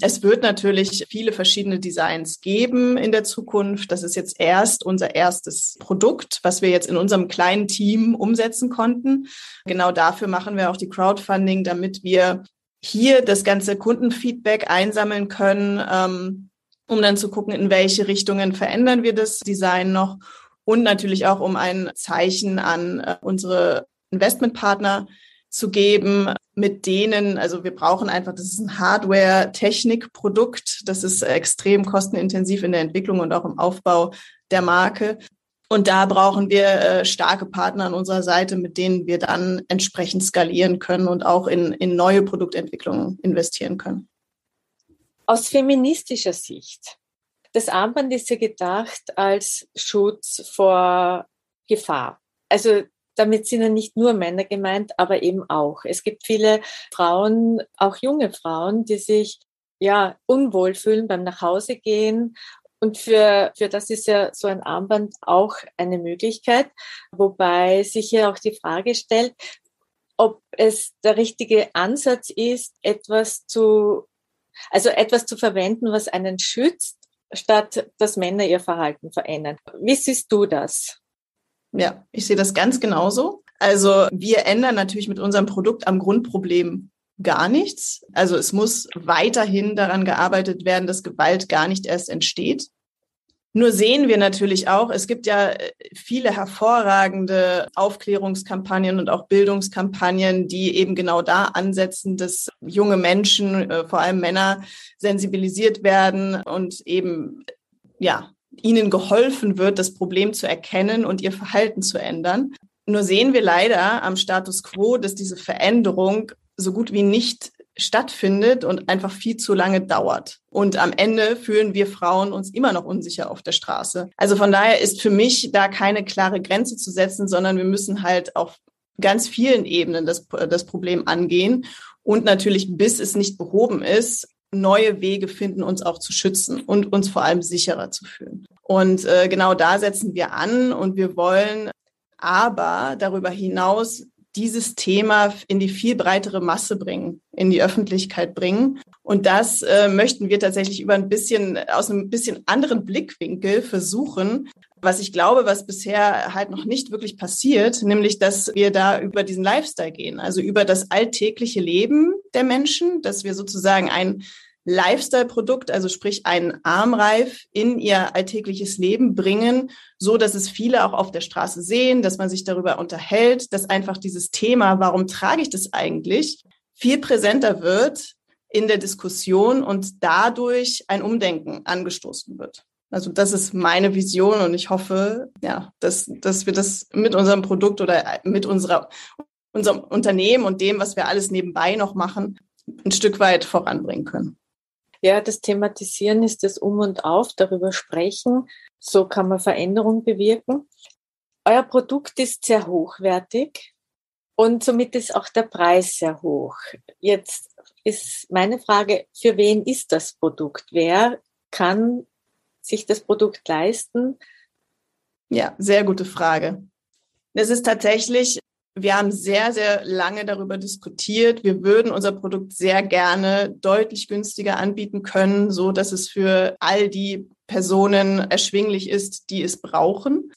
Es 0.00 0.22
wird 0.22 0.42
natürlich 0.42 1.06
viele 1.08 1.32
verschiedene 1.32 1.80
Designs 1.80 2.40
geben 2.40 2.96
in 2.96 3.12
der 3.12 3.24
Zukunft. 3.24 3.92
Das 3.92 4.02
ist 4.02 4.16
jetzt 4.16 4.36
erst 4.38 4.84
unser 4.84 5.14
erstes 5.14 5.76
Produkt, 5.80 6.40
was 6.42 6.62
wir 6.62 6.70
jetzt 6.70 6.88
in 6.88 6.96
unserem 6.96 7.28
kleinen 7.28 7.68
Team 7.68 8.14
umsetzen 8.14 8.70
konnten. 8.70 9.28
Genau 9.66 9.92
dafür 9.92 10.28
machen 10.28 10.56
wir 10.56 10.70
auch 10.70 10.76
die 10.76 10.88
Crowdfunding, 10.88 11.64
damit 11.64 12.02
wir 12.02 12.44
hier 12.82 13.22
das 13.22 13.44
ganze 13.44 13.76
Kundenfeedback 13.76 14.70
einsammeln 14.70 15.28
können, 15.28 15.82
ähm, 15.90 16.50
um 16.86 17.02
dann 17.02 17.16
zu 17.16 17.30
gucken, 17.30 17.52
in 17.52 17.70
welche 17.70 18.08
Richtungen 18.08 18.54
verändern 18.54 19.02
wir 19.02 19.14
das 19.14 19.40
Design 19.40 19.92
noch 19.92 20.18
und 20.64 20.82
natürlich 20.82 21.26
auch, 21.26 21.40
um 21.40 21.56
ein 21.56 21.90
Zeichen 21.94 22.58
an 22.58 23.00
äh, 23.00 23.16
unsere 23.20 23.86
Investmentpartner 24.10 25.06
zu 25.50 25.70
geben, 25.70 26.32
mit 26.54 26.86
denen, 26.86 27.38
also 27.38 27.64
wir 27.64 27.74
brauchen 27.74 28.08
einfach, 28.08 28.34
das 28.34 28.46
ist 28.46 28.58
ein 28.58 28.78
Hardware-Technik-Produkt, 28.78 30.82
das 30.86 31.04
ist 31.04 31.22
extrem 31.22 31.86
kostenintensiv 31.86 32.62
in 32.62 32.72
der 32.72 32.82
Entwicklung 32.82 33.20
und 33.20 33.32
auch 33.32 33.44
im 33.44 33.58
Aufbau 33.58 34.12
der 34.50 34.62
Marke. 34.62 35.18
Und 35.70 35.86
da 35.86 36.06
brauchen 36.06 36.48
wir 36.48 36.66
äh, 36.66 37.04
starke 37.04 37.44
Partner 37.44 37.86
an 37.86 37.94
unserer 37.94 38.22
Seite, 38.22 38.56
mit 38.56 38.78
denen 38.78 39.06
wir 39.06 39.18
dann 39.18 39.62
entsprechend 39.68 40.22
skalieren 40.24 40.78
können 40.78 41.08
und 41.08 41.26
auch 41.26 41.46
in, 41.46 41.72
in 41.72 41.94
neue 41.94 42.22
Produktentwicklungen 42.22 43.18
investieren 43.22 43.76
können. 43.76 44.08
Aus 45.26 45.48
feministischer 45.48 46.32
Sicht. 46.32 46.96
Das 47.52 47.68
Armband 47.68 48.12
ist 48.14 48.30
ja 48.30 48.36
gedacht 48.36 49.16
als 49.16 49.68
Schutz 49.74 50.48
vor 50.54 51.26
Gefahr. 51.68 52.20
Also 52.48 52.84
damit 53.14 53.46
sind 53.46 53.62
ja 53.62 53.68
nicht 53.68 53.96
nur 53.96 54.14
Männer 54.14 54.44
gemeint, 54.44 54.92
aber 54.96 55.22
eben 55.22 55.42
auch. 55.50 55.84
Es 55.84 56.02
gibt 56.02 56.24
viele 56.24 56.60
Frauen, 56.92 57.60
auch 57.76 57.96
junge 58.00 58.32
Frauen, 58.32 58.84
die 58.84 58.98
sich 58.98 59.40
ja 59.80 60.16
unwohl 60.26 60.74
fühlen 60.74 61.08
beim 61.08 61.24
Nachhausegehen 61.24 62.36
und 62.80 62.98
für, 62.98 63.52
für 63.56 63.68
das 63.68 63.90
ist 63.90 64.06
ja 64.06 64.30
so 64.32 64.48
ein 64.48 64.62
Armband 64.62 65.14
auch 65.22 65.54
eine 65.76 65.98
Möglichkeit, 65.98 66.70
wobei 67.10 67.82
sich 67.82 68.10
hier 68.10 68.28
auch 68.28 68.38
die 68.38 68.58
Frage 68.60 68.94
stellt, 68.94 69.34
ob 70.16 70.42
es 70.52 70.92
der 71.04 71.16
richtige 71.16 71.68
Ansatz 71.74 72.30
ist, 72.30 72.74
etwas 72.82 73.46
zu, 73.46 74.08
also 74.70 74.88
etwas 74.88 75.26
zu 75.26 75.36
verwenden, 75.36 75.92
was 75.92 76.08
einen 76.08 76.38
schützt 76.38 76.98
statt 77.32 77.90
dass 77.98 78.16
Männer 78.16 78.46
ihr 78.46 78.60
Verhalten 78.60 79.12
verändern. 79.12 79.56
Wie 79.80 79.94
siehst 79.94 80.30
du 80.32 80.46
das? 80.46 80.98
Ja, 81.72 82.06
ich 82.12 82.26
sehe 82.26 82.36
das 82.36 82.54
ganz 82.54 82.80
genauso. 82.80 83.42
Also 83.58 84.08
wir 84.10 84.46
ändern 84.46 84.74
natürlich 84.74 85.08
mit 85.08 85.18
unserem 85.18 85.46
Produkt 85.46 85.86
am 85.86 85.98
Grundproblem 85.98 86.90
gar 87.22 87.48
nichts. 87.48 88.04
Also 88.12 88.36
es 88.36 88.52
muss 88.52 88.88
weiterhin 88.94 89.76
daran 89.76 90.04
gearbeitet 90.04 90.64
werden, 90.64 90.86
dass 90.86 91.02
Gewalt 91.02 91.48
gar 91.48 91.68
nicht 91.68 91.86
erst 91.86 92.08
entsteht. 92.08 92.68
Nur 93.54 93.72
sehen 93.72 94.08
wir 94.08 94.18
natürlich 94.18 94.68
auch, 94.68 94.90
es 94.90 95.06
gibt 95.06 95.26
ja 95.26 95.50
äh, 95.50 95.72
viele 95.96 96.30
hervorragende 96.30 97.68
Aufklärungskampagnen 97.74 99.00
und 99.00 99.08
auch 99.08 99.26
Bildungskampagnen, 99.26 100.48
die 100.48 100.76
eben 100.76 100.94
genau 100.94 101.22
da 101.22 101.46
ansetzen, 101.46 102.16
dass 102.16 102.50
junge 102.60 102.96
Menschen, 102.96 103.70
äh, 103.70 103.88
vor 103.88 104.00
allem 104.00 104.20
Männer, 104.20 104.62
sensibilisiert 104.98 105.82
werden 105.82 106.42
und 106.42 106.82
eben, 106.86 107.46
ja, 107.98 108.30
ihnen 108.62 108.90
geholfen 108.90 109.56
wird, 109.56 109.78
das 109.78 109.94
Problem 109.94 110.34
zu 110.34 110.46
erkennen 110.46 111.04
und 111.04 111.20
ihr 111.20 111.32
Verhalten 111.32 111.80
zu 111.80 111.98
ändern. 111.98 112.54
Nur 112.86 113.02
sehen 113.02 113.32
wir 113.32 113.42
leider 113.42 114.02
am 114.02 114.16
Status 114.16 114.62
quo, 114.62 114.98
dass 114.98 115.14
diese 115.14 115.36
Veränderung 115.36 116.32
so 116.58 116.72
gut 116.72 116.92
wie 116.92 117.02
nicht 117.02 117.52
stattfindet 117.76 118.64
und 118.64 118.88
einfach 118.88 119.12
viel 119.12 119.36
zu 119.36 119.54
lange 119.54 119.80
dauert. 119.80 120.38
Und 120.50 120.76
am 120.76 120.92
Ende 120.92 121.36
fühlen 121.36 121.74
wir 121.74 121.86
Frauen 121.86 122.32
uns 122.32 122.52
immer 122.52 122.72
noch 122.72 122.84
unsicher 122.84 123.30
auf 123.30 123.40
der 123.40 123.52
Straße. 123.52 124.10
Also 124.16 124.36
von 124.36 124.50
daher 124.50 124.80
ist 124.80 125.00
für 125.00 125.10
mich 125.10 125.52
da 125.52 125.68
keine 125.68 126.04
klare 126.04 126.42
Grenze 126.42 126.76
zu 126.76 126.90
setzen, 126.90 127.28
sondern 127.28 127.56
wir 127.56 127.64
müssen 127.64 128.02
halt 128.02 128.34
auf 128.34 128.58
ganz 129.00 129.28
vielen 129.28 129.64
Ebenen 129.64 130.06
das, 130.06 130.26
das 130.26 130.66
Problem 130.66 131.06
angehen 131.06 131.66
und 132.02 132.24
natürlich, 132.24 132.76
bis 132.76 132.98
es 132.98 133.14
nicht 133.14 133.38
behoben 133.38 133.82
ist, 133.82 134.28
neue 134.50 135.00
Wege 135.00 135.28
finden, 135.28 135.62
uns 135.62 135.82
auch 135.82 135.98
zu 135.98 136.12
schützen 136.12 136.62
und 136.62 136.92
uns 136.92 137.08
vor 137.08 137.22
allem 137.22 137.42
sicherer 137.42 137.90
zu 137.90 138.06
fühlen. 138.06 138.46
Und 138.62 139.04
äh, 139.04 139.28
genau 139.28 139.54
da 139.54 139.78
setzen 139.78 140.14
wir 140.14 140.32
an 140.32 140.72
und 140.72 140.96
wir 140.96 141.16
wollen 141.16 141.70
aber 142.16 142.96
darüber 142.98 143.30
hinaus 143.30 144.04
dieses 144.38 144.76
Thema 144.76 145.34
in 145.48 145.58
die 145.58 145.68
viel 145.68 145.96
breitere 145.96 146.40
Masse 146.40 146.76
bringen, 146.76 147.20
in 147.34 147.50
die 147.50 147.60
Öffentlichkeit 147.60 148.34
bringen. 148.34 148.80
Und 149.02 149.26
das 149.26 149.62
äh, 149.62 149.88
möchten 149.88 150.28
wir 150.28 150.38
tatsächlich 150.38 150.80
über 150.80 150.94
ein 150.94 151.08
bisschen, 151.08 151.58
aus 151.68 151.90
einem 151.90 152.08
bisschen 152.08 152.44
anderen 152.46 152.84
Blickwinkel 152.84 153.62
versuchen, 153.62 154.48
was 154.80 155.00
ich 155.00 155.12
glaube, 155.12 155.44
was 155.44 155.66
bisher 155.66 156.34
halt 156.34 156.50
noch 156.50 156.64
nicht 156.64 156.92
wirklich 156.92 157.16
passiert, 157.16 157.82
nämlich, 157.82 158.20
dass 158.20 158.54
wir 158.54 158.70
da 158.70 159.00
über 159.00 159.24
diesen 159.24 159.42
Lifestyle 159.42 159.90
gehen, 159.90 160.20
also 160.20 160.40
über 160.40 160.64
das 160.64 160.92
alltägliche 160.92 161.60
Leben 161.60 162.14
der 162.32 162.44
Menschen, 162.44 163.02
dass 163.02 163.24
wir 163.24 163.34
sozusagen 163.34 163.90
ein 163.90 164.22
Lifestyle-Produkt, 164.68 165.70
also 165.70 165.88
sprich 165.88 166.26
einen 166.26 166.58
Armreif 166.62 167.44
in 167.52 167.78
ihr 167.78 168.14
alltägliches 168.14 168.76
Leben 168.76 169.14
bringen, 169.14 169.70
so 169.98 170.18
dass 170.18 170.34
es 170.34 170.50
viele 170.50 170.84
auch 170.84 170.92
auf 170.92 171.10
der 171.10 171.22
Straße 171.22 171.62
sehen, 171.62 172.02
dass 172.02 172.18
man 172.18 172.28
sich 172.28 172.44
darüber 172.44 172.78
unterhält, 172.78 173.52
dass 173.52 173.70
einfach 173.70 173.96
dieses 173.96 174.30
Thema, 174.30 174.78
warum 174.78 175.06
trage 175.06 175.40
ich 175.42 175.50
das 175.50 175.72
eigentlich, 175.72 176.44
viel 176.74 176.98
präsenter 176.98 177.62
wird 177.62 178.12
in 178.50 178.68
der 178.68 178.78
Diskussion 178.78 179.62
und 179.62 180.02
dadurch 180.02 180.84
ein 180.88 181.02
Umdenken 181.02 181.62
angestoßen 181.64 182.38
wird. 182.38 182.64
Also 182.90 183.10
das 183.10 183.32
ist 183.32 183.52
meine 183.52 183.94
Vision 183.94 184.40
und 184.40 184.54
ich 184.54 184.70
hoffe, 184.70 185.30
ja, 185.42 185.72
dass, 185.80 186.10
dass 186.20 186.46
wir 186.46 186.52
das 186.52 186.88
mit 186.92 187.14
unserem 187.14 187.42
Produkt 187.42 187.80
oder 187.80 188.20
mit 188.24 188.46
unserer, 188.46 188.88
unserem 189.52 189.80
Unternehmen 189.80 190.44
und 190.44 190.60
dem, 190.60 190.78
was 190.78 190.96
wir 190.96 191.08
alles 191.08 191.30
nebenbei 191.30 191.76
noch 191.76 191.94
machen, 191.94 192.38
ein 192.84 192.90
Stück 192.90 193.18
weit 193.18 193.44
voranbringen 193.44 194.04
können. 194.04 194.37
Ja, 195.00 195.20
das 195.20 195.40
Thematisieren 195.40 196.22
ist 196.22 196.42
das 196.42 196.58
Um 196.58 196.80
und 196.80 197.04
Auf, 197.04 197.32
darüber 197.34 197.72
sprechen. 197.72 198.48
So 198.78 199.06
kann 199.06 199.28
man 199.28 199.38
Veränderung 199.38 200.04
bewirken. 200.04 200.68
Euer 201.44 201.62
Produkt 201.62 202.18
ist 202.18 202.44
sehr 202.44 202.66
hochwertig 202.66 203.74
und 204.34 204.62
somit 204.62 204.94
ist 204.94 205.14
auch 205.14 205.28
der 205.28 205.44
Preis 205.44 205.96
sehr 205.96 206.20
hoch. 206.22 206.56
Jetzt 206.98 207.50
ist 207.84 208.30
meine 208.30 208.58
Frage, 208.58 209.06
für 209.16 209.36
wen 209.36 209.64
ist 209.64 209.92
das 209.92 210.14
Produkt? 210.14 210.66
Wer 210.72 211.20
kann 211.50 212.06
sich 212.60 212.86
das 212.86 213.00
Produkt 213.00 213.48
leisten? 213.48 214.18
Ja, 215.30 215.54
sehr 215.58 215.84
gute 215.84 216.04
Frage. 216.04 216.62
Es 217.34 217.50
ist 217.50 217.64
tatsächlich 217.64 218.40
wir 218.82 218.96
haben 218.96 219.12
sehr, 219.12 219.52
sehr 219.52 219.84
lange 219.84 220.24
darüber 220.24 220.58
diskutiert. 220.58 221.44
Wir 221.44 221.62
würden 221.62 221.92
unser 221.92 222.12
Produkt 222.12 222.52
sehr 222.52 222.82
gerne 222.82 223.54
deutlich 223.60 224.08
günstiger 224.08 224.58
anbieten 224.58 225.02
können, 225.02 225.50
so 225.50 225.72
dass 225.72 225.92
es 225.92 226.08
für 226.08 226.56
all 226.60 226.88
die 226.88 227.28
Personen 227.46 228.18
erschwinglich 228.18 228.90
ist, 228.90 229.30
die 229.30 229.42
es 229.42 229.60
brauchen. 229.60 230.32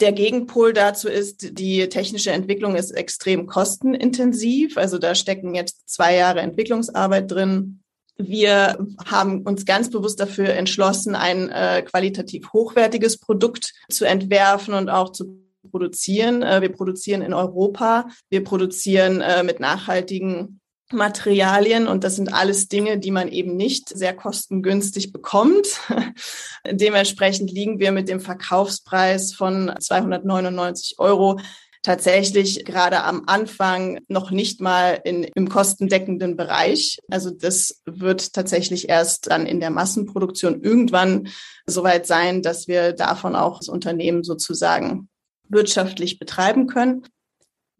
Der 0.00 0.12
Gegenpol 0.12 0.72
dazu 0.72 1.08
ist, 1.08 1.58
die 1.58 1.88
technische 1.88 2.32
Entwicklung 2.32 2.74
ist 2.74 2.90
extrem 2.90 3.46
kostenintensiv. 3.46 4.76
Also 4.76 4.98
da 4.98 5.14
stecken 5.14 5.54
jetzt 5.54 5.88
zwei 5.88 6.16
Jahre 6.16 6.40
Entwicklungsarbeit 6.40 7.30
drin. 7.30 7.80
Wir 8.16 8.78
haben 9.06 9.42
uns 9.42 9.64
ganz 9.64 9.90
bewusst 9.90 10.20
dafür 10.20 10.50
entschlossen, 10.50 11.14
ein 11.14 11.48
äh, 11.50 11.82
qualitativ 11.82 12.52
hochwertiges 12.52 13.18
Produkt 13.18 13.72
zu 13.88 14.04
entwerfen 14.04 14.74
und 14.74 14.88
auch 14.88 15.10
zu 15.10 15.43
produzieren. 15.74 16.42
Äh, 16.42 16.62
wir 16.62 16.68
produzieren 16.68 17.20
in 17.20 17.34
Europa, 17.34 18.06
wir 18.30 18.44
produzieren 18.44 19.20
äh, 19.20 19.42
mit 19.42 19.58
nachhaltigen 19.58 20.60
Materialien 20.92 21.88
und 21.88 22.04
das 22.04 22.14
sind 22.14 22.32
alles 22.32 22.68
Dinge, 22.68 23.00
die 23.00 23.10
man 23.10 23.26
eben 23.26 23.56
nicht 23.56 23.88
sehr 23.88 24.14
kostengünstig 24.14 25.12
bekommt. 25.12 25.66
Dementsprechend 26.70 27.50
liegen 27.50 27.80
wir 27.80 27.90
mit 27.90 28.08
dem 28.08 28.20
Verkaufspreis 28.20 29.34
von 29.34 29.74
299 29.80 31.00
Euro 31.00 31.40
tatsächlich 31.82 32.64
gerade 32.64 33.02
am 33.02 33.24
Anfang 33.26 33.98
noch 34.06 34.30
nicht 34.30 34.60
mal 34.60 35.00
in, 35.04 35.24
im 35.24 35.48
kostendeckenden 35.48 36.36
Bereich. 36.36 36.98
Also 37.10 37.30
das 37.30 37.82
wird 37.84 38.32
tatsächlich 38.32 38.88
erst 38.88 39.28
dann 39.28 39.44
in 39.44 39.58
der 39.58 39.70
Massenproduktion 39.70 40.62
irgendwann 40.62 41.28
soweit 41.66 42.06
sein, 42.06 42.42
dass 42.42 42.68
wir 42.68 42.92
davon 42.92 43.34
auch 43.34 43.58
das 43.58 43.68
Unternehmen 43.68 44.22
sozusagen 44.22 45.08
wirtschaftlich 45.48 46.18
betreiben 46.18 46.66
können. 46.66 47.02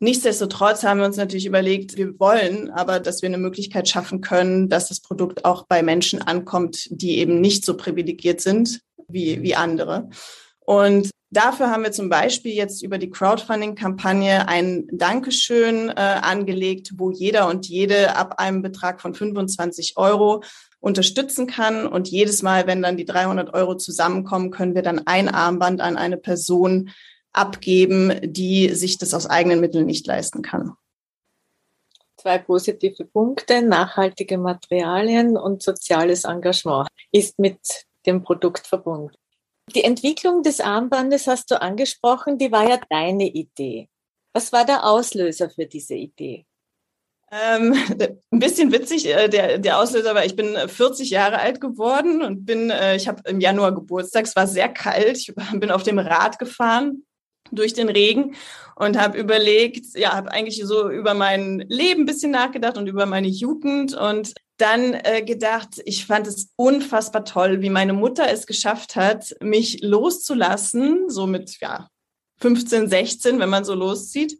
Nichtsdestotrotz 0.00 0.82
haben 0.82 0.98
wir 0.98 1.06
uns 1.06 1.16
natürlich 1.16 1.46
überlegt, 1.46 1.96
wir 1.96 2.18
wollen 2.18 2.70
aber, 2.70 3.00
dass 3.00 3.22
wir 3.22 3.28
eine 3.28 3.38
Möglichkeit 3.38 3.88
schaffen 3.88 4.20
können, 4.20 4.68
dass 4.68 4.88
das 4.88 5.00
Produkt 5.00 5.44
auch 5.44 5.66
bei 5.66 5.82
Menschen 5.82 6.20
ankommt, 6.20 6.88
die 6.90 7.18
eben 7.18 7.40
nicht 7.40 7.64
so 7.64 7.76
privilegiert 7.76 8.40
sind 8.40 8.80
wie, 9.08 9.40
wie 9.42 9.54
andere. 9.54 10.10
Und 10.60 11.10
dafür 11.30 11.70
haben 11.70 11.84
wir 11.84 11.92
zum 11.92 12.08
Beispiel 12.08 12.52
jetzt 12.52 12.82
über 12.82 12.98
die 12.98 13.10
Crowdfunding-Kampagne 13.10 14.48
ein 14.48 14.86
Dankeschön 14.92 15.90
äh, 15.90 15.92
angelegt, 15.94 16.92
wo 16.96 17.10
jeder 17.10 17.48
und 17.48 17.68
jede 17.68 18.16
ab 18.16 18.38
einem 18.38 18.62
Betrag 18.62 19.00
von 19.00 19.14
25 19.14 19.96
Euro 19.96 20.42
unterstützen 20.80 21.46
kann. 21.46 21.86
Und 21.86 22.08
jedes 22.08 22.42
Mal, 22.42 22.66
wenn 22.66 22.82
dann 22.82 22.96
die 22.96 23.04
300 23.04 23.54
Euro 23.54 23.76
zusammenkommen, 23.76 24.50
können 24.50 24.74
wir 24.74 24.82
dann 24.82 25.06
ein 25.06 25.28
Armband 25.28 25.80
an 25.80 25.96
eine 25.96 26.16
Person 26.16 26.90
abgeben, 27.34 28.20
die 28.22 28.70
sich 28.74 28.98
das 28.98 29.12
aus 29.12 29.26
eigenen 29.26 29.60
Mitteln 29.60 29.86
nicht 29.86 30.06
leisten 30.06 30.42
kann. 30.42 30.76
Zwei 32.16 32.38
positive 32.38 33.04
Punkte, 33.04 33.60
nachhaltige 33.60 34.38
Materialien 34.38 35.36
und 35.36 35.62
soziales 35.62 36.24
Engagement 36.24 36.88
ist 37.12 37.38
mit 37.38 37.58
dem 38.06 38.22
Produkt 38.22 38.66
verbunden. 38.66 39.14
Die 39.74 39.84
Entwicklung 39.84 40.42
des 40.42 40.60
Armbandes 40.60 41.26
hast 41.26 41.50
du 41.50 41.60
angesprochen, 41.60 42.38
die 42.38 42.52
war 42.52 42.68
ja 42.68 42.78
deine 42.88 43.26
Idee. 43.26 43.88
Was 44.32 44.52
war 44.52 44.64
der 44.64 44.84
Auslöser 44.84 45.50
für 45.50 45.66
diese 45.66 45.94
Idee? 45.94 46.46
Ähm, 47.30 47.74
ein 48.30 48.38
bisschen 48.38 48.70
witzig, 48.72 49.06
äh, 49.06 49.28
der, 49.28 49.58
der 49.58 49.78
Auslöser 49.78 50.14
war, 50.14 50.24
ich 50.24 50.36
bin 50.36 50.56
40 50.68 51.10
Jahre 51.10 51.38
alt 51.38 51.60
geworden 51.60 52.22
und 52.22 52.44
bin, 52.44 52.70
äh, 52.70 52.96
ich 52.96 53.08
habe 53.08 53.22
im 53.28 53.40
Januar 53.40 53.74
Geburtstag, 53.74 54.26
es 54.26 54.36
war 54.36 54.46
sehr 54.46 54.68
kalt, 54.68 55.18
ich 55.18 55.34
bin 55.54 55.70
auf 55.70 55.82
dem 55.82 55.98
Rad 55.98 56.38
gefahren 56.38 57.04
durch 57.54 57.72
den 57.74 57.88
Regen 57.88 58.34
und 58.76 58.98
habe 58.98 59.18
überlegt, 59.18 59.96
ja, 59.96 60.14
habe 60.14 60.30
eigentlich 60.30 60.64
so 60.64 60.90
über 60.90 61.14
mein 61.14 61.64
Leben 61.68 62.02
ein 62.02 62.06
bisschen 62.06 62.32
nachgedacht 62.32 62.76
und 62.76 62.86
über 62.86 63.06
meine 63.06 63.28
Jugend 63.28 63.94
und 63.94 64.34
dann 64.56 64.94
äh, 64.94 65.22
gedacht, 65.22 65.80
ich 65.84 66.06
fand 66.06 66.26
es 66.26 66.52
unfassbar 66.56 67.24
toll, 67.24 67.60
wie 67.60 67.70
meine 67.70 67.92
Mutter 67.92 68.30
es 68.30 68.46
geschafft 68.46 68.96
hat, 68.96 69.34
mich 69.40 69.82
loszulassen, 69.82 71.08
so 71.08 71.26
mit 71.26 71.58
ja 71.60 71.88
15, 72.40 72.88
16, 72.88 73.38
wenn 73.38 73.48
man 73.48 73.64
so 73.64 73.74
loszieht. 73.74 74.38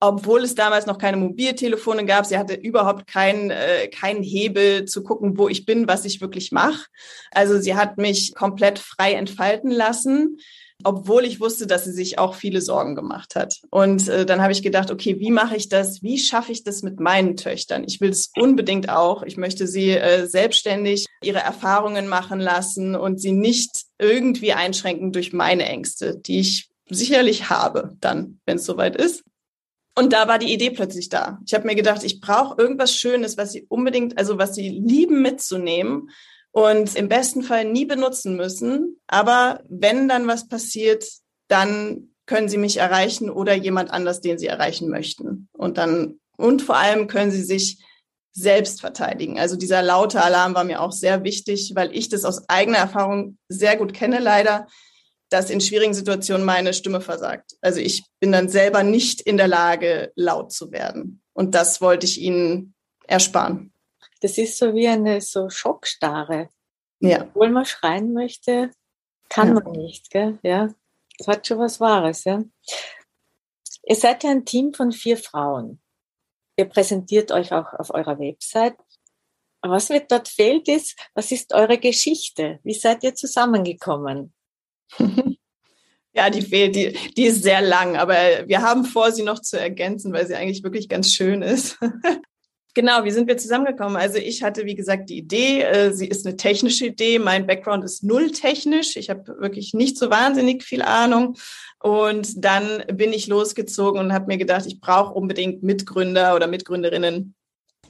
Obwohl 0.00 0.42
es 0.42 0.54
damals 0.54 0.86
noch 0.86 0.98
keine 0.98 1.16
Mobiltelefone 1.16 2.04
gab, 2.04 2.26
sie 2.26 2.36
hatte 2.36 2.54
überhaupt 2.54 3.06
keinen 3.06 3.50
äh, 3.50 3.88
keinen 3.88 4.22
Hebel 4.22 4.84
zu 4.84 5.02
gucken, 5.02 5.38
wo 5.38 5.48
ich 5.48 5.64
bin, 5.64 5.88
was 5.88 6.04
ich 6.04 6.20
wirklich 6.20 6.52
mache. 6.52 6.86
Also 7.30 7.58
sie 7.58 7.74
hat 7.74 7.96
mich 7.96 8.34
komplett 8.34 8.78
frei 8.78 9.14
entfalten 9.14 9.70
lassen 9.70 10.38
obwohl 10.84 11.24
ich 11.24 11.40
wusste, 11.40 11.66
dass 11.66 11.84
sie 11.84 11.92
sich 11.92 12.18
auch 12.18 12.34
viele 12.34 12.60
Sorgen 12.60 12.94
gemacht 12.94 13.34
hat. 13.34 13.60
Und 13.70 14.08
äh, 14.08 14.26
dann 14.26 14.42
habe 14.42 14.52
ich 14.52 14.62
gedacht, 14.62 14.90
okay, 14.90 15.18
wie 15.18 15.30
mache 15.30 15.56
ich 15.56 15.68
das? 15.68 16.02
Wie 16.02 16.18
schaffe 16.18 16.52
ich 16.52 16.64
das 16.64 16.82
mit 16.82 17.00
meinen 17.00 17.36
Töchtern? 17.36 17.84
Ich 17.86 18.00
will 18.00 18.10
es 18.10 18.30
unbedingt 18.36 18.88
auch. 18.88 19.22
Ich 19.22 19.36
möchte 19.36 19.66
sie 19.66 19.90
äh, 19.90 20.26
selbstständig 20.26 21.06
ihre 21.22 21.38
Erfahrungen 21.38 22.08
machen 22.08 22.40
lassen 22.40 22.94
und 22.94 23.20
sie 23.20 23.32
nicht 23.32 23.84
irgendwie 23.98 24.52
einschränken 24.52 25.12
durch 25.12 25.32
meine 25.32 25.64
Ängste, 25.64 26.18
die 26.18 26.40
ich 26.40 26.68
sicherlich 26.88 27.50
habe, 27.50 27.96
dann, 28.00 28.38
wenn 28.44 28.58
es 28.58 28.66
soweit 28.66 28.96
ist. 28.96 29.24
Und 29.98 30.12
da 30.12 30.28
war 30.28 30.38
die 30.38 30.52
Idee 30.52 30.70
plötzlich 30.70 31.08
da. 31.08 31.40
Ich 31.46 31.54
habe 31.54 31.66
mir 31.66 31.74
gedacht, 31.74 32.04
ich 32.04 32.20
brauche 32.20 32.60
irgendwas 32.60 32.94
Schönes, 32.94 33.38
was 33.38 33.52
sie 33.52 33.64
unbedingt, 33.68 34.18
also 34.18 34.38
was 34.38 34.54
sie 34.54 34.68
lieben 34.68 35.22
mitzunehmen 35.22 36.10
und 36.50 36.94
im 36.94 37.08
besten 37.08 37.42
Fall 37.42 37.64
nie 37.64 37.86
benutzen 37.86 38.36
müssen. 38.36 39.00
Aber 39.06 39.62
wenn 39.68 40.06
dann 40.06 40.26
was 40.26 40.48
passiert, 40.48 41.04
dann 41.48 42.10
können 42.26 42.48
sie 42.48 42.58
mich 42.58 42.76
erreichen 42.76 43.30
oder 43.30 43.54
jemand 43.54 43.90
anders, 43.90 44.20
den 44.20 44.38
sie 44.38 44.48
erreichen 44.48 44.90
möchten. 44.90 45.48
Und 45.52 45.78
dann, 45.78 46.20
und 46.36 46.60
vor 46.60 46.76
allem 46.76 47.06
können 47.06 47.30
sie 47.30 47.42
sich 47.42 47.82
selbst 48.32 48.82
verteidigen. 48.82 49.38
Also 49.38 49.56
dieser 49.56 49.80
laute 49.80 50.22
Alarm 50.22 50.54
war 50.54 50.64
mir 50.64 50.82
auch 50.82 50.92
sehr 50.92 51.24
wichtig, 51.24 51.72
weil 51.74 51.96
ich 51.96 52.10
das 52.10 52.26
aus 52.26 52.46
eigener 52.50 52.78
Erfahrung 52.78 53.38
sehr 53.48 53.76
gut 53.76 53.94
kenne, 53.94 54.18
leider 54.18 54.66
dass 55.36 55.50
in 55.50 55.60
schwierigen 55.60 55.92
Situationen 55.92 56.46
meine 56.46 56.72
Stimme 56.72 57.02
versagt. 57.02 57.56
Also 57.60 57.78
ich 57.78 58.04
bin 58.20 58.32
dann 58.32 58.48
selber 58.48 58.82
nicht 58.82 59.20
in 59.20 59.36
der 59.36 59.48
Lage, 59.48 60.10
laut 60.16 60.50
zu 60.50 60.72
werden. 60.72 61.20
Und 61.34 61.54
das 61.54 61.82
wollte 61.82 62.06
ich 62.06 62.18
Ihnen 62.18 62.74
ersparen. 63.06 63.70
Das 64.22 64.38
ist 64.38 64.56
so 64.56 64.74
wie 64.74 64.88
eine 64.88 65.20
so 65.20 65.50
Schockstarre. 65.50 66.48
Ja. 67.00 67.24
Obwohl 67.24 67.50
man 67.50 67.66
schreien 67.66 68.14
möchte, 68.14 68.70
kann 69.28 69.48
ja. 69.48 69.54
man 69.60 69.72
nicht. 69.72 70.10
Gell? 70.10 70.38
Ja, 70.42 70.70
das 71.18 71.28
hat 71.28 71.46
schon 71.46 71.58
was 71.58 71.80
Wahres. 71.80 72.24
Ja? 72.24 72.42
Ihr 73.82 73.96
seid 73.96 74.24
ja 74.24 74.30
ein 74.30 74.46
Team 74.46 74.72
von 74.72 74.90
vier 74.90 75.18
Frauen. 75.18 75.82
Ihr 76.56 76.64
präsentiert 76.64 77.30
euch 77.30 77.52
auch 77.52 77.74
auf 77.74 77.90
eurer 77.90 78.18
Website. 78.18 78.78
Was 79.60 79.90
mir 79.90 80.00
dort 80.00 80.28
fehlt 80.28 80.66
ist, 80.68 80.98
was 81.12 81.30
ist 81.30 81.52
eure 81.52 81.76
Geschichte? 81.76 82.58
Wie 82.62 82.72
seid 82.72 83.04
ihr 83.04 83.14
zusammengekommen? 83.14 84.32
Ja, 86.16 86.30
die 86.30 86.40
fehlt, 86.40 86.74
die, 86.74 86.96
die 87.14 87.26
ist 87.26 87.42
sehr 87.42 87.60
lang, 87.60 87.96
aber 87.96 88.14
wir 88.46 88.62
haben 88.62 88.86
vor, 88.86 89.12
sie 89.12 89.22
noch 89.22 89.42
zu 89.42 89.60
ergänzen, 89.60 90.14
weil 90.14 90.26
sie 90.26 90.34
eigentlich 90.34 90.64
wirklich 90.64 90.88
ganz 90.88 91.12
schön 91.12 91.42
ist. 91.42 91.78
genau, 92.74 93.04
wie 93.04 93.10
sind 93.10 93.28
wir 93.28 93.36
zusammengekommen? 93.36 93.98
Also 93.98 94.16
ich 94.16 94.42
hatte, 94.42 94.64
wie 94.64 94.74
gesagt, 94.74 95.10
die 95.10 95.18
Idee, 95.18 95.60
äh, 95.60 95.92
sie 95.92 96.08
ist 96.08 96.24
eine 96.26 96.38
technische 96.38 96.86
Idee. 96.86 97.18
Mein 97.18 97.46
Background 97.46 97.84
ist 97.84 98.02
null 98.02 98.30
technisch. 98.30 98.96
Ich 98.96 99.10
habe 99.10 99.36
wirklich 99.40 99.74
nicht 99.74 99.98
so 99.98 100.08
wahnsinnig 100.08 100.64
viel 100.64 100.80
Ahnung. 100.80 101.36
Und 101.80 102.42
dann 102.42 102.82
bin 102.94 103.12
ich 103.12 103.26
losgezogen 103.26 104.00
und 104.00 104.14
habe 104.14 104.28
mir 104.28 104.38
gedacht, 104.38 104.64
ich 104.64 104.80
brauche 104.80 105.12
unbedingt 105.12 105.62
Mitgründer 105.62 106.34
oder 106.34 106.46
Mitgründerinnen, 106.46 107.34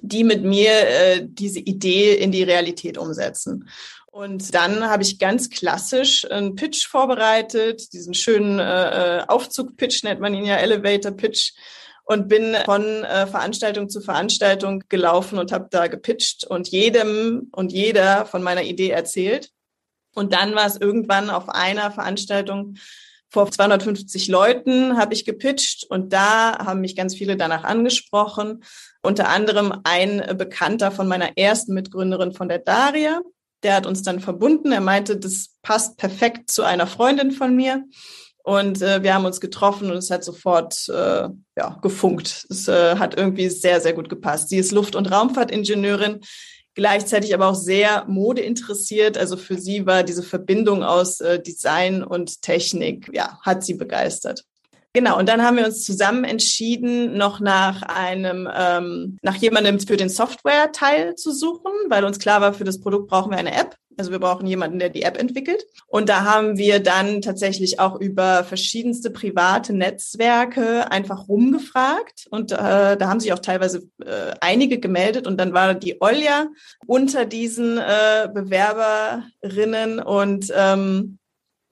die 0.01 0.25
mit 0.25 0.43
mir 0.43 0.73
äh, 0.73 1.25
diese 1.25 1.61
Idee 1.61 2.15
in 2.15 2.33
die 2.33 2.43
Realität 2.43 2.99
umsetzen. 2.99 3.69
Und 4.17 4.55
dann 4.55 4.89
habe 4.89 5.03
ich 5.03 5.19
ganz 5.19 5.51
klassisch 5.51 6.25
einen 6.31 6.55
Pitch 6.55 6.87
vorbereitet, 6.87 7.93
diesen 7.93 8.15
schönen 8.15 8.59
äh, 8.59 9.19
äh, 9.19 9.25
Aufzug-Pitch 9.29 10.05
nennt 10.05 10.23
man 10.23 10.33
ihn 10.33 10.47
ja, 10.47 10.57
Elevator-Pitch 10.57 11.53
und 12.07 12.27
bin 12.27 12.57
von 12.65 12.83
äh, 13.05 13.27
Veranstaltung 13.27 13.91
zu 13.91 14.01
Veranstaltung 14.01 14.85
gelaufen 14.89 15.39
und 15.39 15.53
habe 15.53 15.69
da 15.71 15.89
gepitcht 15.89 16.47
und 16.47 16.69
jedem 16.69 17.51
und 17.53 17.73
jeder 17.73 18.25
von 18.25 18.43
meiner 18.43 18.63
Idee 18.63 18.89
erzählt. 18.89 19.51
Und 20.15 20.33
dann 20.33 20.55
war 20.55 20.65
es 20.65 20.79
irgendwann 20.79 21.29
auf 21.29 21.51
einer 21.51 21.91
Veranstaltung 21.91 22.77
vor 23.29 23.51
250 23.51 24.29
Leuten 24.29 24.97
habe 24.97 25.13
ich 25.13 25.27
gepitcht 25.27 25.85
und 25.91 26.15
da 26.15 26.57
haben 26.65 26.81
mich 26.81 26.97
ganz 26.97 27.15
viele 27.15 27.37
danach 27.37 27.65
angesprochen. 27.65 28.65
Unter 29.03 29.29
anderem 29.29 29.81
ein 29.85 30.39
Bekannter 30.39 30.91
von 30.91 31.07
meiner 31.07 31.37
ersten 31.37 31.75
Mitgründerin 31.75 32.33
von 32.33 32.49
der 32.49 32.61
Daria, 32.61 33.21
der 33.67 33.75
hat 33.75 33.87
uns 33.87 34.03
dann 34.03 34.21
verbunden. 34.21 34.71
Er 34.71 34.81
meinte, 34.81 35.17
das 35.17 35.49
passt 35.63 35.97
perfekt 35.97 36.51
zu 36.51 36.63
einer 36.63 36.87
Freundin 36.87 37.33
von 37.33 37.55
mir. 37.55 37.85
Und 38.45 38.81
äh, 38.81 39.03
wir 39.03 39.13
haben 39.13 39.25
uns 39.25 39.41
getroffen 39.41 39.91
und 39.91 39.97
es 39.97 40.09
hat 40.09 40.23
sofort 40.23 40.89
äh, 40.89 41.29
ja, 41.57 41.79
gefunkt. 41.83 42.47
Es 42.49 42.69
äh, 42.69 42.95
hat 42.97 43.17
irgendwie 43.17 43.49
sehr, 43.49 43.81
sehr 43.81 43.93
gut 43.93 44.09
gepasst. 44.09 44.51
Sie 44.51 44.59
ist 44.59 44.71
Luft- 44.71 44.95
und 44.95 45.11
Raumfahrtingenieurin, 45.11 46.21
gleichzeitig 46.75 47.35
aber 47.35 47.49
auch 47.49 47.57
sehr 47.57 48.05
modeinteressiert. 48.07 49.19
Also 49.19 49.37
für 49.37 49.59
sie 49.59 49.85
war 49.85 50.05
diese 50.05 50.23
Verbindung 50.23 50.85
aus 50.85 51.21
äh, 51.21 51.43
Design 51.43 52.05
und 52.05 52.41
Technik, 52.41 53.11
ja, 53.13 53.37
hat 53.43 53.65
sie 53.65 53.75
begeistert. 53.75 54.45
Genau, 54.97 55.19
und 55.19 55.29
dann 55.29 55.43
haben 55.43 55.59
wir 55.59 55.67
uns 55.67 55.85
zusammen 55.85 56.25
entschieden, 56.25 57.19
noch 57.19 57.39
nach 57.39 57.83
einem, 57.83 58.49
ähm, 58.51 59.19
nach 59.21 59.35
jemandem 59.35 59.79
für 59.79 59.99
den 59.99 60.09
Software-Teil 60.09 61.17
zu 61.17 61.33
suchen, 61.33 61.71
weil 61.91 62.07
uns 62.07 62.19
klar 62.19 62.41
war, 62.41 62.55
für 62.55 62.65
das 62.65 62.81
Produkt 62.81 63.11
brauchen 63.11 63.31
wir 63.31 63.37
eine 63.37 63.55
App. 63.55 63.77
Also 63.99 64.11
wir 64.11 64.19
brauchen 64.19 64.47
jemanden, 64.47 64.79
der 64.79 64.89
die 64.89 65.03
App 65.03 65.19
entwickelt. 65.19 65.67
Und 65.87 66.09
da 66.09 66.25
haben 66.25 66.57
wir 66.57 66.81
dann 66.81 67.21
tatsächlich 67.21 67.79
auch 67.79 68.01
über 68.01 68.43
verschiedenste 68.45 69.11
private 69.11 69.75
Netzwerke 69.75 70.91
einfach 70.91 71.29
rumgefragt. 71.29 72.27
Und 72.31 72.53
äh, 72.53 72.97
da 72.97 73.01
haben 73.01 73.21
sich 73.21 73.35
auch 73.35 73.41
teilweise 73.41 73.91
äh, 74.03 74.33
einige 74.41 74.79
gemeldet. 74.79 75.27
Und 75.27 75.39
dann 75.39 75.53
war 75.53 75.75
die 75.75 76.01
Olja 76.01 76.47
unter 76.87 77.27
diesen 77.27 77.77
äh, 77.77 78.31
Bewerberinnen 78.33 80.01
und 80.01 80.51
ähm, 80.57 81.19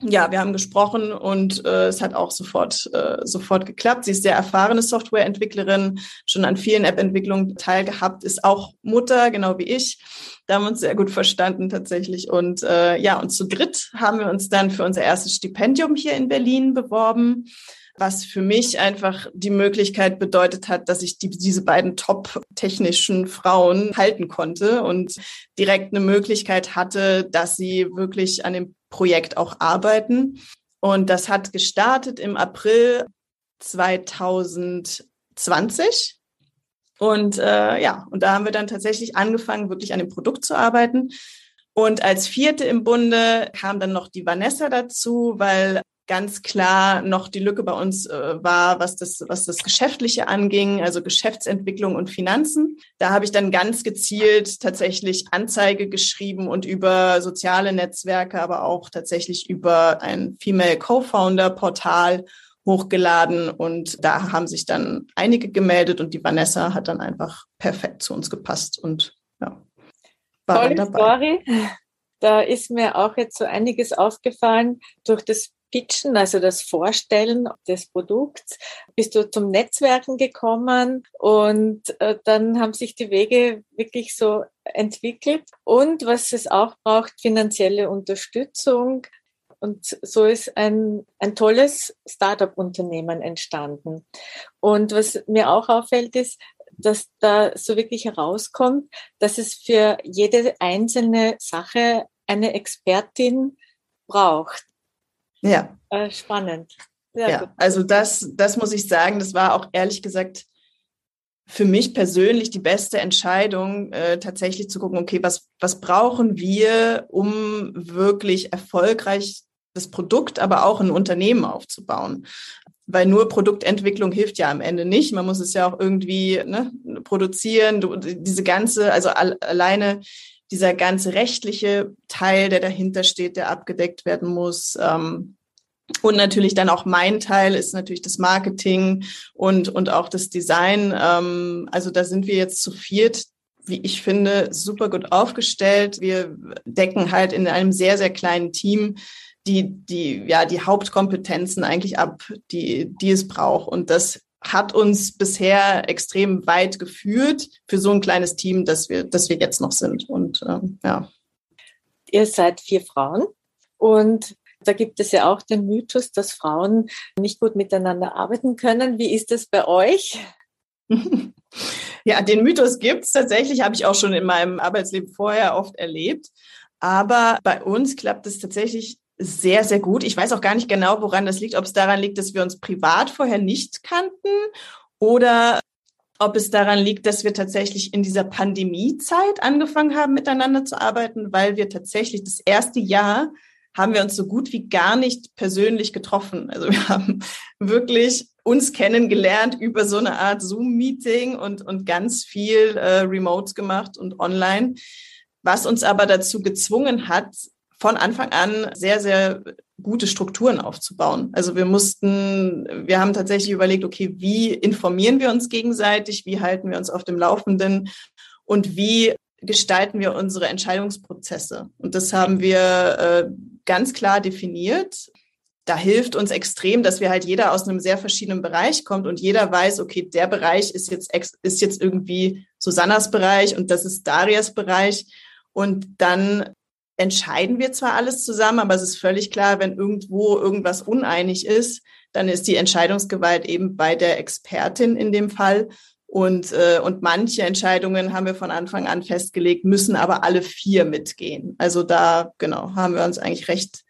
ja, 0.06 0.30
wir 0.30 0.40
haben 0.40 0.52
gesprochen 0.52 1.12
und 1.12 1.64
äh, 1.64 1.88
es 1.88 2.00
hat 2.00 2.14
auch 2.14 2.30
sofort, 2.30 2.90
äh, 2.92 3.18
sofort 3.24 3.66
geklappt. 3.66 4.04
Sie 4.04 4.10
ist 4.10 4.22
sehr 4.22 4.34
erfahrene 4.34 4.82
Softwareentwicklerin, 4.82 6.00
schon 6.26 6.44
an 6.44 6.56
vielen 6.56 6.84
App-Entwicklungen 6.84 7.56
teilgehabt, 7.56 8.24
ist 8.24 8.44
auch 8.44 8.74
Mutter, 8.82 9.30
genau 9.30 9.58
wie 9.58 9.64
ich. 9.64 9.98
Da 10.46 10.54
haben 10.54 10.64
wir 10.64 10.70
uns 10.70 10.80
sehr 10.80 10.94
gut 10.94 11.10
verstanden 11.10 11.68
tatsächlich. 11.68 12.30
Und 12.30 12.62
äh, 12.62 12.96
ja, 12.96 13.18
und 13.18 13.30
zu 13.30 13.46
dritt 13.46 13.90
haben 13.94 14.18
wir 14.18 14.28
uns 14.28 14.48
dann 14.48 14.70
für 14.70 14.84
unser 14.84 15.02
erstes 15.02 15.34
Stipendium 15.34 15.94
hier 15.94 16.12
in 16.12 16.28
Berlin 16.28 16.74
beworben 16.74 17.46
was 17.96 18.24
für 18.24 18.42
mich 18.42 18.80
einfach 18.80 19.28
die 19.34 19.50
Möglichkeit 19.50 20.18
bedeutet 20.18 20.68
hat, 20.68 20.88
dass 20.88 21.02
ich 21.02 21.18
die, 21.18 21.30
diese 21.30 21.62
beiden 21.62 21.96
top-technischen 21.96 23.28
Frauen 23.28 23.96
halten 23.96 24.26
konnte 24.26 24.82
und 24.82 25.14
direkt 25.58 25.94
eine 25.94 26.04
Möglichkeit 26.04 26.74
hatte, 26.74 27.24
dass 27.30 27.56
sie 27.56 27.86
wirklich 27.94 28.44
an 28.44 28.52
dem 28.52 28.74
Projekt 28.94 29.36
auch 29.36 29.56
arbeiten. 29.58 30.40
Und 30.78 31.10
das 31.10 31.28
hat 31.28 31.52
gestartet 31.52 32.20
im 32.20 32.36
April 32.36 33.06
2020. 33.58 36.16
Und 37.00 37.38
äh, 37.38 37.82
ja, 37.82 38.06
und 38.12 38.22
da 38.22 38.34
haben 38.34 38.44
wir 38.44 38.52
dann 38.52 38.68
tatsächlich 38.68 39.16
angefangen, 39.16 39.68
wirklich 39.68 39.92
an 39.92 39.98
dem 39.98 40.10
Produkt 40.10 40.44
zu 40.44 40.54
arbeiten. 40.54 41.08
Und 41.72 42.04
als 42.04 42.28
vierte 42.28 42.66
im 42.66 42.84
Bunde 42.84 43.50
kam 43.58 43.80
dann 43.80 43.92
noch 43.92 44.06
die 44.06 44.24
Vanessa 44.24 44.68
dazu, 44.68 45.34
weil 45.38 45.82
ganz 46.06 46.42
klar 46.42 47.02
noch 47.02 47.28
die 47.28 47.38
Lücke 47.38 47.62
bei 47.62 47.72
uns 47.72 48.06
äh, 48.06 48.42
war, 48.42 48.78
was 48.80 48.96
das, 48.96 49.24
was 49.28 49.44
das 49.44 49.58
Geschäftliche 49.58 50.28
anging, 50.28 50.82
also 50.82 51.02
Geschäftsentwicklung 51.02 51.94
und 51.94 52.10
Finanzen. 52.10 52.78
Da 52.98 53.10
habe 53.10 53.24
ich 53.24 53.32
dann 53.32 53.50
ganz 53.50 53.84
gezielt 53.84 54.60
tatsächlich 54.60 55.24
Anzeige 55.30 55.88
geschrieben 55.88 56.48
und 56.48 56.64
über 56.64 57.22
soziale 57.22 57.72
Netzwerke, 57.72 58.40
aber 58.42 58.64
auch 58.64 58.90
tatsächlich 58.90 59.48
über 59.48 60.02
ein 60.02 60.36
Female 60.40 60.78
Co-Founder 60.78 61.50
Portal 61.50 62.24
hochgeladen 62.66 63.50
und 63.50 64.02
da 64.02 64.32
haben 64.32 64.46
sich 64.46 64.64
dann 64.64 65.06
einige 65.14 65.50
gemeldet 65.50 66.00
und 66.00 66.14
die 66.14 66.24
Vanessa 66.24 66.72
hat 66.72 66.88
dann 66.88 67.00
einfach 67.00 67.44
perfekt 67.58 68.02
zu 68.02 68.14
uns 68.14 68.30
gepasst 68.30 68.78
und 68.78 69.14
ja, 69.40 69.62
war 70.46 70.62
Tolle 70.62 70.74
dabei. 70.74 70.98
Story. 70.98 71.44
Da 72.20 72.40
ist 72.40 72.70
mir 72.70 72.96
auch 72.96 73.18
jetzt 73.18 73.36
so 73.36 73.44
einiges 73.44 73.92
aufgefallen 73.92 74.80
durch 75.04 75.22
das 75.26 75.50
Pitchen, 75.74 76.16
also 76.16 76.38
das 76.38 76.62
Vorstellen 76.62 77.48
des 77.66 77.86
Produkts, 77.86 78.60
bist 78.94 79.16
du 79.16 79.28
zum 79.28 79.50
Netzwerken 79.50 80.18
gekommen 80.18 81.02
und 81.18 82.00
äh, 82.00 82.16
dann 82.22 82.60
haben 82.60 82.74
sich 82.74 82.94
die 82.94 83.10
Wege 83.10 83.64
wirklich 83.72 84.14
so 84.14 84.44
entwickelt. 84.62 85.42
Und 85.64 86.06
was 86.06 86.32
es 86.32 86.46
auch 86.46 86.76
braucht, 86.84 87.20
finanzielle 87.20 87.90
Unterstützung. 87.90 89.04
Und 89.58 89.98
so 90.02 90.26
ist 90.26 90.56
ein, 90.56 91.04
ein 91.18 91.34
tolles 91.34 91.96
Startup-Unternehmen 92.06 93.20
entstanden. 93.20 94.06
Und 94.60 94.92
was 94.92 95.24
mir 95.26 95.50
auch 95.50 95.68
auffällt, 95.68 96.14
ist, 96.14 96.40
dass 96.70 97.08
da 97.18 97.50
so 97.56 97.76
wirklich 97.76 98.04
herauskommt, 98.04 98.94
dass 99.18 99.38
es 99.38 99.54
für 99.54 99.98
jede 100.04 100.54
einzelne 100.60 101.34
Sache 101.40 102.06
eine 102.28 102.54
Expertin 102.54 103.56
braucht. 104.06 104.68
Ja. 105.44 105.76
Äh, 105.90 106.10
spannend. 106.10 106.76
Sehr 107.12 107.28
ja, 107.28 107.38
gut. 107.40 107.50
also 107.56 107.82
das, 107.82 108.30
das 108.34 108.56
muss 108.56 108.72
ich 108.72 108.88
sagen, 108.88 109.18
das 109.18 109.34
war 109.34 109.54
auch 109.54 109.68
ehrlich 109.72 110.02
gesagt 110.02 110.46
für 111.46 111.64
mich 111.64 111.94
persönlich 111.94 112.50
die 112.50 112.58
beste 112.58 112.98
Entscheidung, 112.98 113.92
äh, 113.92 114.18
tatsächlich 114.18 114.70
zu 114.70 114.80
gucken, 114.80 114.98
okay, 114.98 115.22
was, 115.22 115.48
was 115.60 115.80
brauchen 115.80 116.38
wir, 116.38 117.04
um 117.08 117.72
wirklich 117.74 118.52
erfolgreich 118.52 119.42
das 119.74 119.90
Produkt, 119.90 120.38
aber 120.38 120.64
auch 120.64 120.80
ein 120.80 120.90
Unternehmen 120.90 121.44
aufzubauen. 121.44 122.26
Weil 122.86 123.06
nur 123.06 123.28
Produktentwicklung 123.28 124.12
hilft 124.12 124.38
ja 124.38 124.50
am 124.50 124.60
Ende 124.60 124.84
nicht. 124.84 125.12
Man 125.12 125.26
muss 125.26 125.40
es 125.40 125.52
ja 125.52 125.66
auch 125.66 125.78
irgendwie 125.80 126.42
ne, 126.44 126.70
produzieren. 127.02 127.80
Du, 127.80 127.96
diese 127.96 128.42
ganze, 128.42 128.92
also 128.92 129.08
al 129.10 129.36
alleine 129.40 130.00
dieser 130.54 130.72
ganze 130.72 131.14
rechtliche 131.14 131.96
Teil, 132.06 132.48
der 132.48 132.60
dahinter 132.60 133.02
steht, 133.02 133.36
der 133.36 133.50
abgedeckt 133.50 134.04
werden 134.04 134.28
muss. 134.28 134.78
Ähm, 134.80 135.34
und 136.00 136.16
natürlich 136.16 136.54
dann 136.54 136.68
auch 136.68 136.84
mein 136.84 137.18
Teil 137.18 137.56
ist 137.56 137.74
natürlich 137.74 138.02
das 138.02 138.18
Marketing 138.18 139.04
und, 139.32 139.68
und 139.68 139.90
auch 139.90 140.08
das 140.08 140.30
Design. 140.30 140.94
Ähm, 140.96 141.68
also 141.72 141.90
da 141.90 142.04
sind 142.04 142.28
wir 142.28 142.36
jetzt 142.36 142.62
zu 142.62 142.70
viert, 142.70 143.24
wie 143.66 143.80
ich 143.80 144.00
finde, 144.00 144.50
super 144.52 144.88
gut 144.88 145.10
aufgestellt. 145.10 146.00
Wir 146.00 146.36
decken 146.64 147.10
halt 147.10 147.32
in 147.32 147.48
einem 147.48 147.72
sehr, 147.72 147.98
sehr 147.98 148.10
kleinen 148.10 148.52
Team 148.52 148.94
die, 149.48 149.64
die, 149.68 150.22
ja, 150.24 150.44
die 150.44 150.60
Hauptkompetenzen 150.60 151.64
eigentlich 151.64 151.98
ab, 151.98 152.22
die, 152.52 152.94
die 153.00 153.10
es 153.10 153.26
braucht. 153.26 153.66
Und 153.66 153.90
das 153.90 154.20
hat 154.44 154.74
uns 154.74 155.16
bisher 155.16 155.88
extrem 155.88 156.46
weit 156.46 156.78
geführt 156.78 157.48
für 157.68 157.78
so 157.78 157.90
ein 157.90 158.00
kleines 158.00 158.36
Team, 158.36 158.64
dass 158.64 158.88
wir, 158.88 159.04
dass 159.04 159.28
wir 159.28 159.36
jetzt 159.38 159.60
noch 159.60 159.72
sind. 159.72 160.08
Und 160.08 160.40
ähm, 160.46 160.78
ja. 160.84 161.08
Ihr 162.10 162.26
seid 162.26 162.60
vier 162.60 162.82
Frauen 162.82 163.24
und 163.78 164.36
da 164.60 164.72
gibt 164.72 165.00
es 165.00 165.12
ja 165.12 165.30
auch 165.30 165.42
den 165.42 165.66
Mythos, 165.66 166.12
dass 166.12 166.32
Frauen 166.32 166.88
nicht 167.18 167.40
gut 167.40 167.56
miteinander 167.56 168.14
arbeiten 168.14 168.56
können. 168.56 168.98
Wie 168.98 169.12
ist 169.14 169.30
das 169.30 169.46
bei 169.46 169.66
euch? 169.66 170.18
Ja, 172.06 172.20
den 172.20 172.42
Mythos 172.42 172.78
gibt 172.78 173.04
es 173.04 173.12
tatsächlich, 173.12 173.62
habe 173.62 173.74
ich 173.74 173.86
auch 173.86 173.94
schon 173.94 174.12
in 174.12 174.24
meinem 174.24 174.60
Arbeitsleben 174.60 175.08
vorher 175.08 175.56
oft 175.56 175.74
erlebt. 175.76 176.28
Aber 176.78 177.38
bei 177.42 177.62
uns 177.62 177.96
klappt 177.96 178.26
es 178.26 178.38
tatsächlich 178.38 178.98
sehr, 179.18 179.64
sehr 179.64 179.80
gut. 179.80 180.04
Ich 180.04 180.16
weiß 180.16 180.32
auch 180.32 180.40
gar 180.40 180.54
nicht 180.54 180.68
genau, 180.68 181.00
woran 181.00 181.26
das 181.26 181.40
liegt, 181.40 181.54
ob 181.54 181.64
es 181.64 181.72
daran 181.72 182.00
liegt, 182.00 182.18
dass 182.18 182.34
wir 182.34 182.42
uns 182.42 182.58
privat 182.58 183.10
vorher 183.10 183.38
nicht 183.38 183.82
kannten 183.82 184.28
oder 184.98 185.60
ob 186.18 186.36
es 186.36 186.50
daran 186.50 186.78
liegt, 186.78 187.06
dass 187.06 187.24
wir 187.24 187.34
tatsächlich 187.34 187.92
in 187.92 188.02
dieser 188.02 188.24
Pandemiezeit 188.24 189.42
angefangen 189.42 189.96
haben, 189.96 190.14
miteinander 190.14 190.64
zu 190.64 190.80
arbeiten, 190.80 191.32
weil 191.32 191.56
wir 191.56 191.68
tatsächlich 191.68 192.24
das 192.24 192.40
erste 192.44 192.80
Jahr 192.80 193.32
haben 193.76 193.92
wir 193.92 194.02
uns 194.02 194.14
so 194.14 194.26
gut 194.26 194.52
wie 194.52 194.68
gar 194.68 194.96
nicht 194.96 195.34
persönlich 195.34 195.92
getroffen. 195.92 196.50
Also 196.50 196.70
wir 196.70 196.88
haben 196.88 197.20
wirklich 197.58 198.28
uns 198.44 198.72
kennengelernt 198.72 199.56
über 199.58 199.84
so 199.84 199.98
eine 199.98 200.18
Art 200.18 200.42
Zoom-Meeting 200.42 201.36
und, 201.36 201.62
und 201.62 201.84
ganz 201.84 202.24
viel 202.24 202.76
äh, 202.76 203.00
Remotes 203.00 203.54
gemacht 203.54 203.98
und 203.98 204.20
online, 204.20 204.74
was 205.42 205.66
uns 205.66 205.82
aber 205.82 206.06
dazu 206.06 206.40
gezwungen 206.40 207.08
hat, 207.08 207.34
von 207.84 207.98
Anfang 207.98 208.30
an 208.30 208.70
sehr, 208.72 208.98
sehr 208.98 209.42
gute 209.82 210.06
Strukturen 210.06 210.58
aufzubauen. 210.58 211.28
Also 211.34 211.54
wir 211.54 211.66
mussten, 211.66 212.66
wir 212.86 212.98
haben 212.98 213.12
tatsächlich 213.12 213.50
überlegt, 213.50 213.84
okay, 213.84 214.14
wie 214.16 214.54
informieren 214.54 215.20
wir 215.20 215.30
uns 215.30 215.50
gegenseitig, 215.50 216.24
wie 216.24 216.40
halten 216.40 216.70
wir 216.70 216.78
uns 216.78 216.88
auf 216.88 217.04
dem 217.04 217.18
Laufenden 217.18 217.90
und 218.46 218.74
wie 218.74 219.14
gestalten 219.42 220.00
wir 220.00 220.14
unsere 220.14 220.48
Entscheidungsprozesse. 220.48 221.68
Und 221.76 221.94
das 221.94 222.14
haben 222.14 222.40
wir 222.40 222.56
äh, 222.58 223.30
ganz 223.66 223.92
klar 223.92 224.22
definiert. 224.22 225.10
Da 225.66 225.76
hilft 225.76 226.16
uns 226.16 226.30
extrem, 226.30 226.82
dass 226.82 227.00
wir 227.00 227.10
halt 227.10 227.26
jeder 227.26 227.52
aus 227.52 227.68
einem 227.68 227.80
sehr 227.80 227.98
verschiedenen 227.98 228.40
Bereich 228.40 228.86
kommt 228.86 229.06
und 229.06 229.20
jeder 229.20 229.52
weiß, 229.52 229.80
okay, 229.80 230.08
der 230.08 230.26
Bereich 230.26 230.70
ist 230.70 230.90
jetzt, 230.90 231.14
ist 231.42 231.60
jetzt 231.60 231.82
irgendwie 231.82 232.46
Susannas 232.58 233.10
Bereich 233.10 233.58
und 233.58 233.70
das 233.70 233.84
ist 233.84 234.06
Darias 234.06 234.54
Bereich. 234.54 235.04
Und 235.52 235.86
dann 235.98 236.54
entscheiden 236.96 237.58
wir 237.58 237.72
zwar 237.72 237.94
alles 237.94 238.24
zusammen, 238.24 238.60
aber 238.60 238.74
es 238.74 238.82
ist 238.82 238.98
völlig 238.98 239.30
klar, 239.30 239.58
wenn 239.58 239.76
irgendwo 239.76 240.38
irgendwas 240.38 240.82
uneinig 240.82 241.46
ist, 241.46 241.82
dann 242.12 242.28
ist 242.28 242.46
die 242.46 242.56
Entscheidungsgewalt 242.56 243.46
eben 243.46 243.76
bei 243.76 243.96
der 243.96 244.18
Expertin 244.18 244.96
in 244.96 245.10
dem 245.10 245.30
Fall. 245.30 245.68
Und, 246.06 246.52
äh, 246.52 246.78
und 246.78 247.02
manche 247.02 247.42
Entscheidungen 247.42 248.12
haben 248.12 248.26
wir 248.26 248.36
von 248.36 248.52
Anfang 248.52 248.86
an 248.86 249.02
festgelegt, 249.02 249.64
müssen 249.64 249.96
aber 249.96 250.22
alle 250.22 250.42
vier 250.42 250.84
mitgehen. 250.84 251.56
Also 251.58 251.82
da, 251.82 252.32
genau, 252.38 252.76
haben 252.76 252.94
wir 252.94 253.04
uns 253.04 253.18
eigentlich 253.18 253.48
recht 253.48 253.82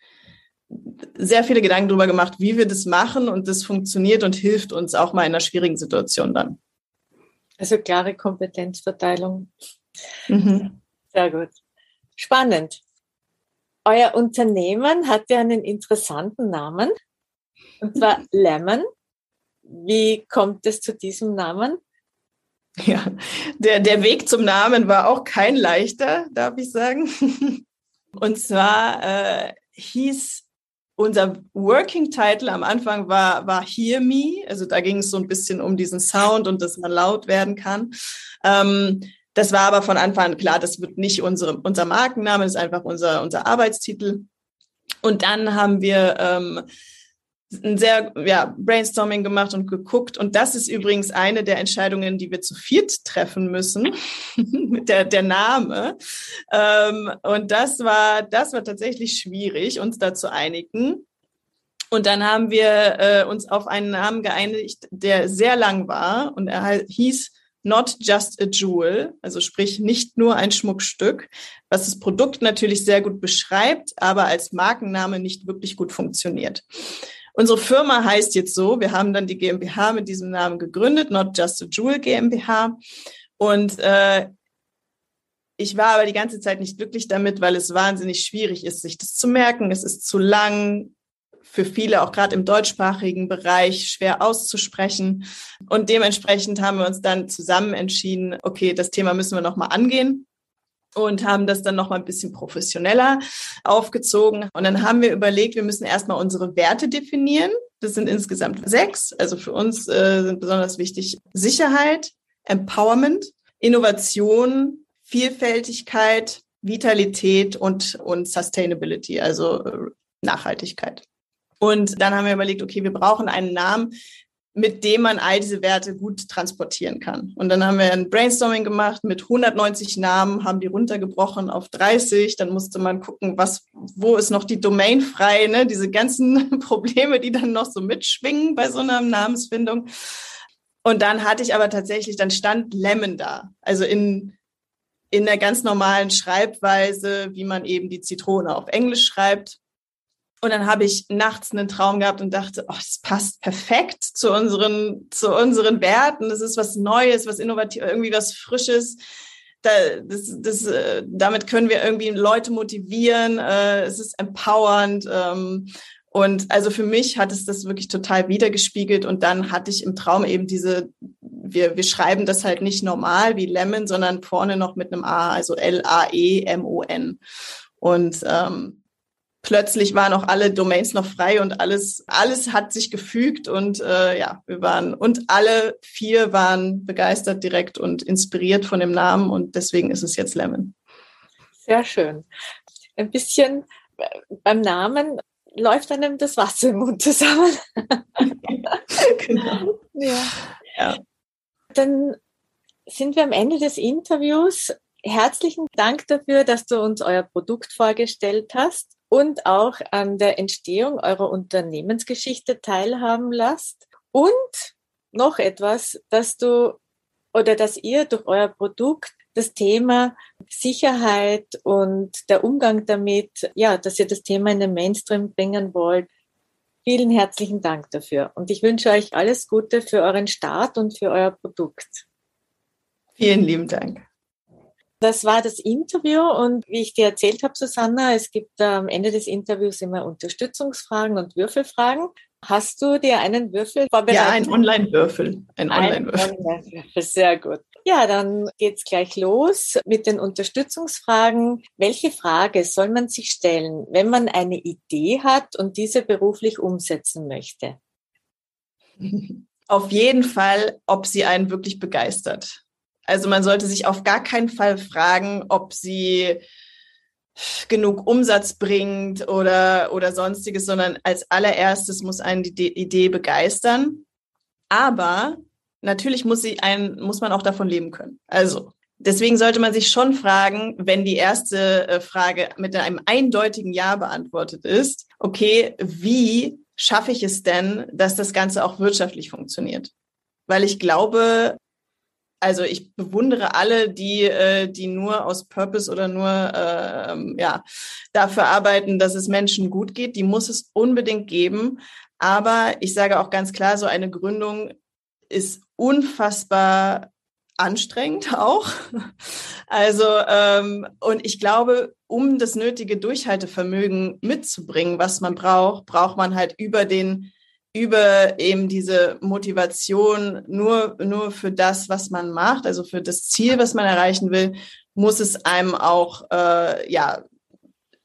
sehr 1.16 1.44
viele 1.44 1.60
Gedanken 1.60 1.88
darüber 1.88 2.06
gemacht, 2.06 2.34
wie 2.38 2.56
wir 2.56 2.66
das 2.66 2.86
machen 2.86 3.28
und 3.28 3.46
das 3.46 3.62
funktioniert 3.62 4.24
und 4.24 4.34
hilft 4.34 4.72
uns 4.72 4.94
auch 4.94 5.12
mal 5.12 5.22
in 5.22 5.32
einer 5.32 5.40
schwierigen 5.40 5.76
Situation 5.76 6.32
dann. 6.32 6.58
Also 7.58 7.78
klare 7.78 8.14
Kompetenzverteilung. 8.14 9.52
Mhm. 10.28 10.80
Sehr 11.12 11.30
gut. 11.30 11.50
Spannend. 12.16 12.83
Euer 13.84 14.14
Unternehmen 14.14 15.08
hat 15.08 15.24
ja 15.28 15.40
einen 15.40 15.62
interessanten 15.62 16.50
Namen, 16.50 16.90
und 17.80 17.96
zwar 17.96 18.22
Lemon. 18.32 18.82
Wie 19.62 20.26
kommt 20.26 20.66
es 20.66 20.80
zu 20.80 20.94
diesem 20.94 21.34
Namen? 21.34 21.78
Ja, 22.84 23.06
der, 23.58 23.80
der 23.80 24.02
Weg 24.02 24.28
zum 24.28 24.44
Namen 24.44 24.88
war 24.88 25.08
auch 25.08 25.24
kein 25.24 25.56
leichter, 25.56 26.26
darf 26.32 26.58
ich 26.58 26.70
sagen. 26.70 27.08
Und 28.20 28.38
zwar 28.38 29.02
äh, 29.02 29.54
hieß 29.72 30.44
unser 30.96 31.42
Working 31.54 32.10
Title 32.10 32.52
am 32.52 32.62
Anfang 32.62 33.08
war, 33.08 33.46
war 33.46 33.64
Hear 33.64 34.00
Me. 34.00 34.44
Also 34.48 34.66
da 34.66 34.80
ging 34.80 34.98
es 34.98 35.10
so 35.10 35.16
ein 35.16 35.28
bisschen 35.28 35.60
um 35.60 35.76
diesen 35.76 35.98
Sound 35.98 36.46
und 36.46 36.62
dass 36.62 36.76
man 36.78 36.92
laut 36.92 37.26
werden 37.26 37.56
kann. 37.56 37.92
Ähm, 38.44 39.00
das 39.34 39.52
war 39.52 39.62
aber 39.62 39.82
von 39.82 39.96
Anfang 39.96 40.32
an 40.32 40.36
klar, 40.36 40.58
das 40.58 40.80
wird 40.80 40.96
nicht 40.96 41.22
unsere, 41.22 41.56
unser 41.58 41.84
Markenname, 41.84 42.44
das 42.44 42.54
ist 42.54 42.60
einfach 42.60 42.84
unser, 42.84 43.22
unser 43.22 43.46
Arbeitstitel. 43.46 44.24
Und 45.02 45.22
dann 45.22 45.54
haben 45.54 45.80
wir 45.82 46.16
ähm, 46.18 46.62
ein 47.62 47.78
sehr 47.78 48.12
ja, 48.24 48.54
Brainstorming 48.56 49.22
gemacht 49.22 49.54
und 49.54 49.66
geguckt. 49.66 50.18
Und 50.18 50.34
das 50.34 50.54
ist 50.54 50.68
übrigens 50.68 51.10
eine 51.10 51.44
der 51.44 51.58
Entscheidungen, 51.58 52.18
die 52.18 52.30
wir 52.30 52.40
zu 52.40 52.54
viert 52.54 53.04
treffen 53.04 53.50
müssen, 53.50 53.94
der, 54.36 55.04
der 55.04 55.22
Name. 55.22 55.98
Ähm, 56.52 57.12
und 57.22 57.50
das 57.50 57.80
war, 57.80 58.22
das 58.22 58.52
war 58.52 58.64
tatsächlich 58.64 59.18
schwierig, 59.18 59.80
uns 59.80 59.98
da 59.98 60.14
zu 60.14 60.30
einigen. 60.30 61.06
Und 61.90 62.06
dann 62.06 62.24
haben 62.24 62.50
wir 62.50 62.96
äh, 62.98 63.24
uns 63.24 63.48
auf 63.48 63.66
einen 63.66 63.90
Namen 63.90 64.22
geeinigt, 64.22 64.88
der 64.90 65.28
sehr 65.28 65.54
lang 65.54 65.86
war 65.86 66.32
und 66.36 66.48
er 66.48 66.84
hieß 66.88 67.30
Not 67.64 67.96
Just 67.98 68.40
a 68.40 68.46
Jewel, 68.46 69.14
also 69.22 69.40
sprich 69.40 69.80
nicht 69.80 70.16
nur 70.16 70.36
ein 70.36 70.52
Schmuckstück, 70.52 71.28
was 71.70 71.86
das 71.86 71.98
Produkt 71.98 72.42
natürlich 72.42 72.84
sehr 72.84 73.00
gut 73.00 73.20
beschreibt, 73.20 73.92
aber 73.96 74.24
als 74.24 74.52
Markenname 74.52 75.18
nicht 75.18 75.46
wirklich 75.46 75.76
gut 75.76 75.90
funktioniert. 75.90 76.62
Unsere 77.32 77.58
Firma 77.58 78.04
heißt 78.04 78.34
jetzt 78.36 78.54
so, 78.54 78.78
wir 78.80 78.92
haben 78.92 79.12
dann 79.12 79.26
die 79.26 79.38
GmbH 79.38 79.92
mit 79.92 80.08
diesem 80.08 80.30
Namen 80.30 80.58
gegründet, 80.58 81.10
Not 81.10 81.36
Just 81.36 81.62
a 81.62 81.66
Jewel 81.68 81.98
GmbH. 81.98 82.76
Und 83.38 83.78
äh, 83.80 84.28
ich 85.56 85.76
war 85.76 85.94
aber 85.94 86.06
die 86.06 86.12
ganze 86.12 86.40
Zeit 86.40 86.60
nicht 86.60 86.76
glücklich 86.76 87.08
damit, 87.08 87.40
weil 87.40 87.56
es 87.56 87.72
wahnsinnig 87.72 88.20
schwierig 88.20 88.64
ist, 88.64 88.82
sich 88.82 88.98
das 88.98 89.14
zu 89.14 89.26
merken. 89.26 89.70
Es 89.70 89.84
ist 89.84 90.06
zu 90.06 90.18
lang, 90.18 90.94
für 91.44 91.64
viele 91.64 92.02
auch 92.02 92.10
gerade 92.10 92.34
im 92.34 92.44
deutschsprachigen 92.44 93.28
Bereich 93.28 93.88
schwer 93.88 94.22
auszusprechen. 94.22 95.24
Und 95.68 95.88
dementsprechend 95.88 96.60
haben 96.60 96.78
wir 96.78 96.86
uns 96.86 97.00
dann 97.00 97.28
zusammen 97.28 97.74
entschieden, 97.74 98.36
okay, 98.42 98.74
das 98.74 98.90
Thema 98.90 99.14
müssen 99.14 99.36
wir 99.36 99.42
nochmal 99.42 99.68
angehen 99.70 100.26
und 100.94 101.24
haben 101.24 101.46
das 101.46 101.62
dann 101.62 101.76
noch 101.76 101.90
mal 101.90 101.96
ein 101.96 102.04
bisschen 102.04 102.32
professioneller 102.32 103.18
aufgezogen. 103.62 104.48
Und 104.52 104.64
dann 104.64 104.82
haben 104.82 105.02
wir 105.02 105.12
überlegt, 105.12 105.54
wir 105.54 105.62
müssen 105.62 105.84
erstmal 105.84 106.20
unsere 106.20 106.56
Werte 106.56 106.88
definieren. 106.88 107.50
Das 107.80 107.94
sind 107.94 108.08
insgesamt 108.08 108.68
sechs. 108.68 109.12
Also 109.12 109.36
für 109.36 109.52
uns 109.52 109.88
äh, 109.88 110.22
sind 110.22 110.40
besonders 110.40 110.78
wichtig 110.78 111.18
Sicherheit, 111.32 112.12
Empowerment, 112.44 113.26
Innovation, 113.58 114.86
Vielfältigkeit, 115.02 116.42
Vitalität 116.62 117.56
und, 117.56 117.96
und 117.96 118.26
Sustainability, 118.28 119.20
also 119.20 119.64
äh, 119.64 119.90
Nachhaltigkeit. 120.22 121.02
Und 121.58 122.00
dann 122.00 122.14
haben 122.14 122.26
wir 122.26 122.34
überlegt, 122.34 122.62
okay, 122.62 122.82
wir 122.82 122.92
brauchen 122.92 123.28
einen 123.28 123.52
Namen, 123.52 123.94
mit 124.56 124.84
dem 124.84 125.02
man 125.02 125.18
all 125.18 125.40
diese 125.40 125.62
Werte 125.62 125.96
gut 125.96 126.28
transportieren 126.28 127.00
kann. 127.00 127.32
Und 127.34 127.48
dann 127.48 127.64
haben 127.66 127.78
wir 127.78 127.92
ein 127.92 128.08
Brainstorming 128.08 128.62
gemacht 128.62 129.02
mit 129.02 129.22
190 129.22 129.96
Namen, 129.96 130.44
haben 130.44 130.60
die 130.60 130.68
runtergebrochen 130.68 131.50
auf 131.50 131.68
30. 131.68 132.36
Dann 132.36 132.50
musste 132.50 132.78
man 132.78 133.00
gucken, 133.00 133.36
was, 133.36 133.66
wo 133.72 134.16
ist 134.16 134.30
noch 134.30 134.44
die 134.44 134.60
Domain 134.60 135.00
frei, 135.00 135.48
ne? 135.48 135.66
diese 135.66 135.90
ganzen 135.90 136.58
Probleme, 136.60 137.18
die 137.18 137.32
dann 137.32 137.50
noch 137.50 137.66
so 137.66 137.80
mitschwingen 137.80 138.54
bei 138.54 138.70
so 138.70 138.78
einer 138.78 139.00
Namensfindung. 139.00 139.88
Und 140.84 141.02
dann 141.02 141.24
hatte 141.24 141.42
ich 141.42 141.54
aber 141.54 141.68
tatsächlich, 141.68 142.14
dann 142.16 142.30
stand 142.30 142.74
Lemon 142.74 143.16
da. 143.16 143.50
Also 143.60 143.84
in, 143.84 144.36
in 145.10 145.24
der 145.24 145.38
ganz 145.38 145.64
normalen 145.64 146.10
Schreibweise, 146.10 147.30
wie 147.32 147.44
man 147.44 147.64
eben 147.64 147.88
die 147.88 148.02
Zitrone 148.02 148.54
auf 148.54 148.68
Englisch 148.68 149.06
schreibt. 149.06 149.58
Und 150.40 150.50
dann 150.50 150.66
habe 150.66 150.84
ich 150.84 151.06
nachts 151.08 151.52
einen 151.52 151.68
Traum 151.68 152.00
gehabt 152.00 152.20
und 152.20 152.34
dachte, 152.34 152.66
oh, 152.68 152.74
das 152.74 152.98
passt 153.02 153.40
perfekt 153.40 154.04
zu 154.04 154.30
unseren, 154.30 155.06
zu 155.10 155.34
unseren 155.34 155.80
Werten. 155.80 156.28
Das 156.28 156.42
ist 156.42 156.56
was 156.56 156.76
Neues, 156.76 157.26
was 157.26 157.38
Innovatives, 157.38 157.88
irgendwie 157.88 158.12
was 158.12 158.34
Frisches. 158.34 158.98
das, 159.62 160.34
das, 160.40 160.66
äh, 160.66 161.02
damit 161.06 161.46
können 161.46 161.70
wir 161.70 161.82
irgendwie 161.82 162.10
Leute 162.10 162.50
motivieren. 162.50 163.38
Äh, 163.38 163.84
es 163.84 163.98
ist 163.98 164.18
empowernd. 164.18 165.08
Ähm, 165.10 165.66
und 166.16 166.52
also 166.52 166.70
für 166.70 166.84
mich 166.84 167.18
hat 167.18 167.32
es 167.32 167.44
das 167.44 167.64
wirklich 167.64 167.88
total 167.88 168.28
wiedergespiegelt. 168.28 169.04
Und 169.04 169.24
dann 169.24 169.50
hatte 169.50 169.72
ich 169.72 169.82
im 169.82 169.96
Traum 169.96 170.24
eben 170.24 170.46
diese, 170.46 170.90
wir, 171.20 171.76
wir 171.76 171.82
schreiben 171.82 172.24
das 172.24 172.44
halt 172.44 172.62
nicht 172.62 172.84
normal 172.84 173.36
wie 173.36 173.46
Lemon, 173.46 173.88
sondern 173.88 174.22
vorne 174.22 174.56
noch 174.56 174.76
mit 174.76 174.92
einem 174.92 175.02
A, 175.02 175.30
also 175.32 175.56
L-A-E-M-O-N. 175.56 177.18
Und 177.80 178.20
ähm, 178.24 178.83
plötzlich 179.44 179.94
waren 179.94 180.12
auch 180.12 180.24
alle 180.24 180.52
Domains 180.52 180.94
noch 180.94 181.06
frei 181.06 181.40
und 181.40 181.60
alles, 181.60 182.02
alles 182.08 182.52
hat 182.52 182.72
sich 182.72 182.90
gefügt 182.90 183.46
und 183.46 183.80
äh, 183.80 184.18
ja, 184.18 184.42
wir 184.46 184.60
waren 184.60 184.94
und 184.94 185.24
alle 185.28 185.78
vier 185.82 186.32
waren 186.32 186.84
begeistert 186.84 187.44
direkt 187.44 187.78
und 187.78 188.02
inspiriert 188.02 188.64
von 188.64 188.80
dem 188.80 188.90
Namen 188.90 189.30
und 189.30 189.54
deswegen 189.54 189.92
ist 189.92 190.02
es 190.02 190.16
jetzt 190.16 190.34
Lemon. 190.34 190.74
Sehr 191.52 191.84
schön. 191.84 192.24
Ein 192.96 193.10
bisschen 193.10 193.64
äh, 193.98 194.08
beim 194.42 194.60
Namen 194.62 195.20
läuft 195.54 195.92
einem 195.92 196.18
das 196.18 196.36
Wasser 196.36 196.70
im 196.70 196.78
Mund 196.78 197.02
zusammen. 197.02 197.52
genau. 199.26 199.78
Ja. 199.92 200.22
ja. 200.76 200.96
Dann 201.74 202.16
sind 202.86 203.14
wir 203.14 203.22
am 203.22 203.32
Ende 203.32 203.58
des 203.58 203.78
Interviews. 203.78 204.74
Herzlichen 205.02 205.66
Dank 205.76 206.06
dafür, 206.06 206.44
dass 206.44 206.64
du 206.64 206.80
uns 206.80 207.02
euer 207.02 207.22
Produkt 207.22 207.72
vorgestellt 207.72 208.52
hast 208.54 208.93
und 209.14 209.46
auch 209.46 209.78
an 209.92 210.18
der 210.18 210.40
Entstehung 210.40 210.98
eurer 210.98 211.30
Unternehmensgeschichte 211.30 212.60
teilhaben 212.60 213.30
lasst. 213.30 213.86
Und 214.10 214.74
noch 215.12 215.38
etwas, 215.38 216.02
dass 216.08 216.36
du 216.36 216.72
oder 217.32 217.54
dass 217.54 217.76
ihr 217.76 218.06
durch 218.06 218.26
euer 218.26 218.48
Produkt 218.48 219.14
das 219.34 219.54
Thema 219.54 220.16
Sicherheit 220.50 221.46
und 221.62 222.28
der 222.28 222.42
Umgang 222.42 222.86
damit, 222.86 223.52
ja, 223.54 223.78
dass 223.78 224.00
ihr 224.00 224.08
das 224.08 224.22
Thema 224.24 224.50
in 224.50 224.58
den 224.58 224.74
Mainstream 224.74 225.32
bringen 225.32 225.74
wollt. 225.74 226.08
Vielen 226.82 227.10
herzlichen 227.10 227.60
Dank 227.60 227.92
dafür. 227.92 228.32
Und 228.34 228.50
ich 228.50 228.64
wünsche 228.64 228.90
euch 228.90 229.14
alles 229.14 229.46
Gute 229.46 229.80
für 229.80 230.02
euren 230.02 230.26
Start 230.26 230.76
und 230.76 230.98
für 230.98 231.12
euer 231.12 231.30
Produkt. 231.30 232.08
Vielen 233.14 233.44
lieben 233.44 233.68
Dank. 233.68 234.04
Das 235.04 235.22
war 235.22 235.42
das 235.42 235.58
Interview 235.58 236.22
und 236.22 236.66
wie 236.66 236.80
ich 236.80 236.94
dir 236.94 237.04
erzählt 237.04 237.42
habe, 237.42 237.52
Susanna, 237.54 238.14
es 238.14 238.30
gibt 238.30 238.58
am 238.58 238.88
Ende 238.88 239.12
des 239.12 239.26
Interviews 239.26 239.82
immer 239.82 240.06
Unterstützungsfragen 240.06 241.18
und 241.18 241.36
Würfelfragen. 241.36 242.08
Hast 242.42 242.80
du 242.80 242.98
dir 242.98 243.18
einen 243.18 243.52
Würfel 243.52 243.86
vorbereitet? 243.90 244.24
Ja, 244.24 244.30
ein 244.30 244.48
Online-Würfel. 244.48 245.42
Ein 245.56 245.70
Online-Würfel. 245.70 246.38
Online 246.38 246.84
Sehr 246.96 247.38
gut. 247.38 247.60
Ja, 247.84 248.06
dann 248.06 248.48
geht's 248.56 248.84
gleich 248.84 249.14
los 249.16 249.78
mit 249.84 250.06
den 250.06 250.18
Unterstützungsfragen. 250.18 251.62
Welche 251.76 252.10
Frage 252.10 252.64
soll 252.64 252.88
man 252.88 253.10
sich 253.10 253.28
stellen, 253.28 253.84
wenn 253.90 254.08
man 254.08 254.30
eine 254.30 254.56
Idee 254.56 255.20
hat 255.22 255.54
und 255.58 255.76
diese 255.76 256.00
beruflich 256.00 256.58
umsetzen 256.58 257.28
möchte? 257.28 257.78
Auf 259.68 259.92
jeden 259.92 260.22
Fall, 260.22 260.80
ob 260.86 261.04
sie 261.04 261.26
einen 261.26 261.50
wirklich 261.50 261.78
begeistert. 261.78 262.63
Also 263.06 263.28
man 263.28 263.42
sollte 263.42 263.66
sich 263.66 263.86
auf 263.86 264.04
gar 264.04 264.22
keinen 264.22 264.48
Fall 264.48 264.78
fragen, 264.78 265.44
ob 265.48 265.72
sie 265.72 266.40
genug 267.68 268.06
Umsatz 268.06 268.54
bringt 268.54 269.28
oder, 269.28 269.92
oder 269.92 270.12
sonstiges, 270.12 270.66
sondern 270.66 270.98
als 271.02 271.30
allererstes 271.30 272.02
muss 272.02 272.20
einen 272.20 272.42
die 272.42 272.78
Idee 272.78 273.08
begeistern. 273.08 274.04
Aber 274.68 275.36
natürlich 275.80 276.24
muss, 276.24 276.42
sie 276.42 276.60
ein, 276.60 276.96
muss 277.00 277.20
man 277.20 277.32
auch 277.32 277.42
davon 277.42 277.68
leben 277.68 277.90
können. 277.90 278.20
Also 278.26 278.72
deswegen 278.98 279.36
sollte 279.36 279.60
man 279.60 279.72
sich 279.72 279.90
schon 279.90 280.14
fragen, 280.14 280.76
wenn 280.78 281.04
die 281.04 281.16
erste 281.16 281.88
äh, 281.88 282.00
Frage 282.00 282.48
mit 282.56 282.76
einem 282.76 283.00
eindeutigen 283.04 283.72
Ja 283.72 283.96
beantwortet 283.96 284.64
ist, 284.64 285.06
okay, 285.18 285.74
wie 285.78 286.58
schaffe 286.76 287.12
ich 287.12 287.22
es 287.22 287.42
denn, 287.42 287.86
dass 287.92 288.16
das 288.16 288.32
Ganze 288.32 288.64
auch 288.64 288.78
wirtschaftlich 288.80 289.30
funktioniert? 289.30 289.90
Weil 290.46 290.64
ich 290.64 290.78
glaube, 290.78 291.56
also 292.44 292.62
ich 292.62 292.94
bewundere 292.94 293.54
alle, 293.54 293.88
die, 293.88 294.24
äh, 294.24 294.68
die 294.68 294.86
nur 294.86 295.24
aus 295.24 295.46
Purpose 295.48 295.90
oder 295.90 296.08
nur 296.08 296.28
äh, 296.28 297.40
ja, 297.40 297.64
dafür 298.12 298.44
arbeiten, 298.44 298.98
dass 298.98 299.14
es 299.14 299.28
Menschen 299.28 299.70
gut 299.70 299.94
geht. 299.94 300.14
Die 300.14 300.22
muss 300.22 300.50
es 300.50 300.70
unbedingt 300.74 301.26
geben. 301.26 301.80
Aber 302.18 302.74
ich 302.80 302.92
sage 302.92 303.18
auch 303.18 303.30
ganz 303.30 303.52
klar, 303.54 303.78
so 303.78 303.86
eine 303.86 304.10
Gründung 304.10 304.72
ist 305.30 305.62
unfassbar 305.76 307.12
anstrengend 307.56 308.34
auch. 308.38 308.68
Also, 309.66 310.04
ähm, 310.28 310.86
und 311.00 311.24
ich 311.24 311.40
glaube, 311.40 311.94
um 312.06 312.38
das 312.38 312.56
nötige 312.56 312.98
Durchhaltevermögen 312.98 314.18
mitzubringen, 314.20 314.98
was 314.98 315.22
man 315.22 315.34
braucht, 315.34 315.86
braucht 315.86 316.18
man 316.18 316.34
halt 316.34 316.54
über 316.58 316.84
den 316.84 317.32
über 317.74 318.38
eben 318.38 318.68
diese 318.68 319.18
Motivation 319.20 320.44
nur, 320.46 320.96
nur 321.00 321.32
für 321.32 321.50
das, 321.50 321.88
was 321.88 322.08
man 322.08 322.30
macht, 322.30 322.66
also 322.66 322.84
für 322.84 323.02
das 323.02 323.28
Ziel, 323.28 323.58
was 323.58 323.74
man 323.74 323.84
erreichen 323.84 324.30
will, 324.30 324.54
muss 324.94 325.18
es 325.18 325.44
einem 325.44 325.74
auch 325.74 326.24
äh, 326.30 326.90
ja 326.90 327.24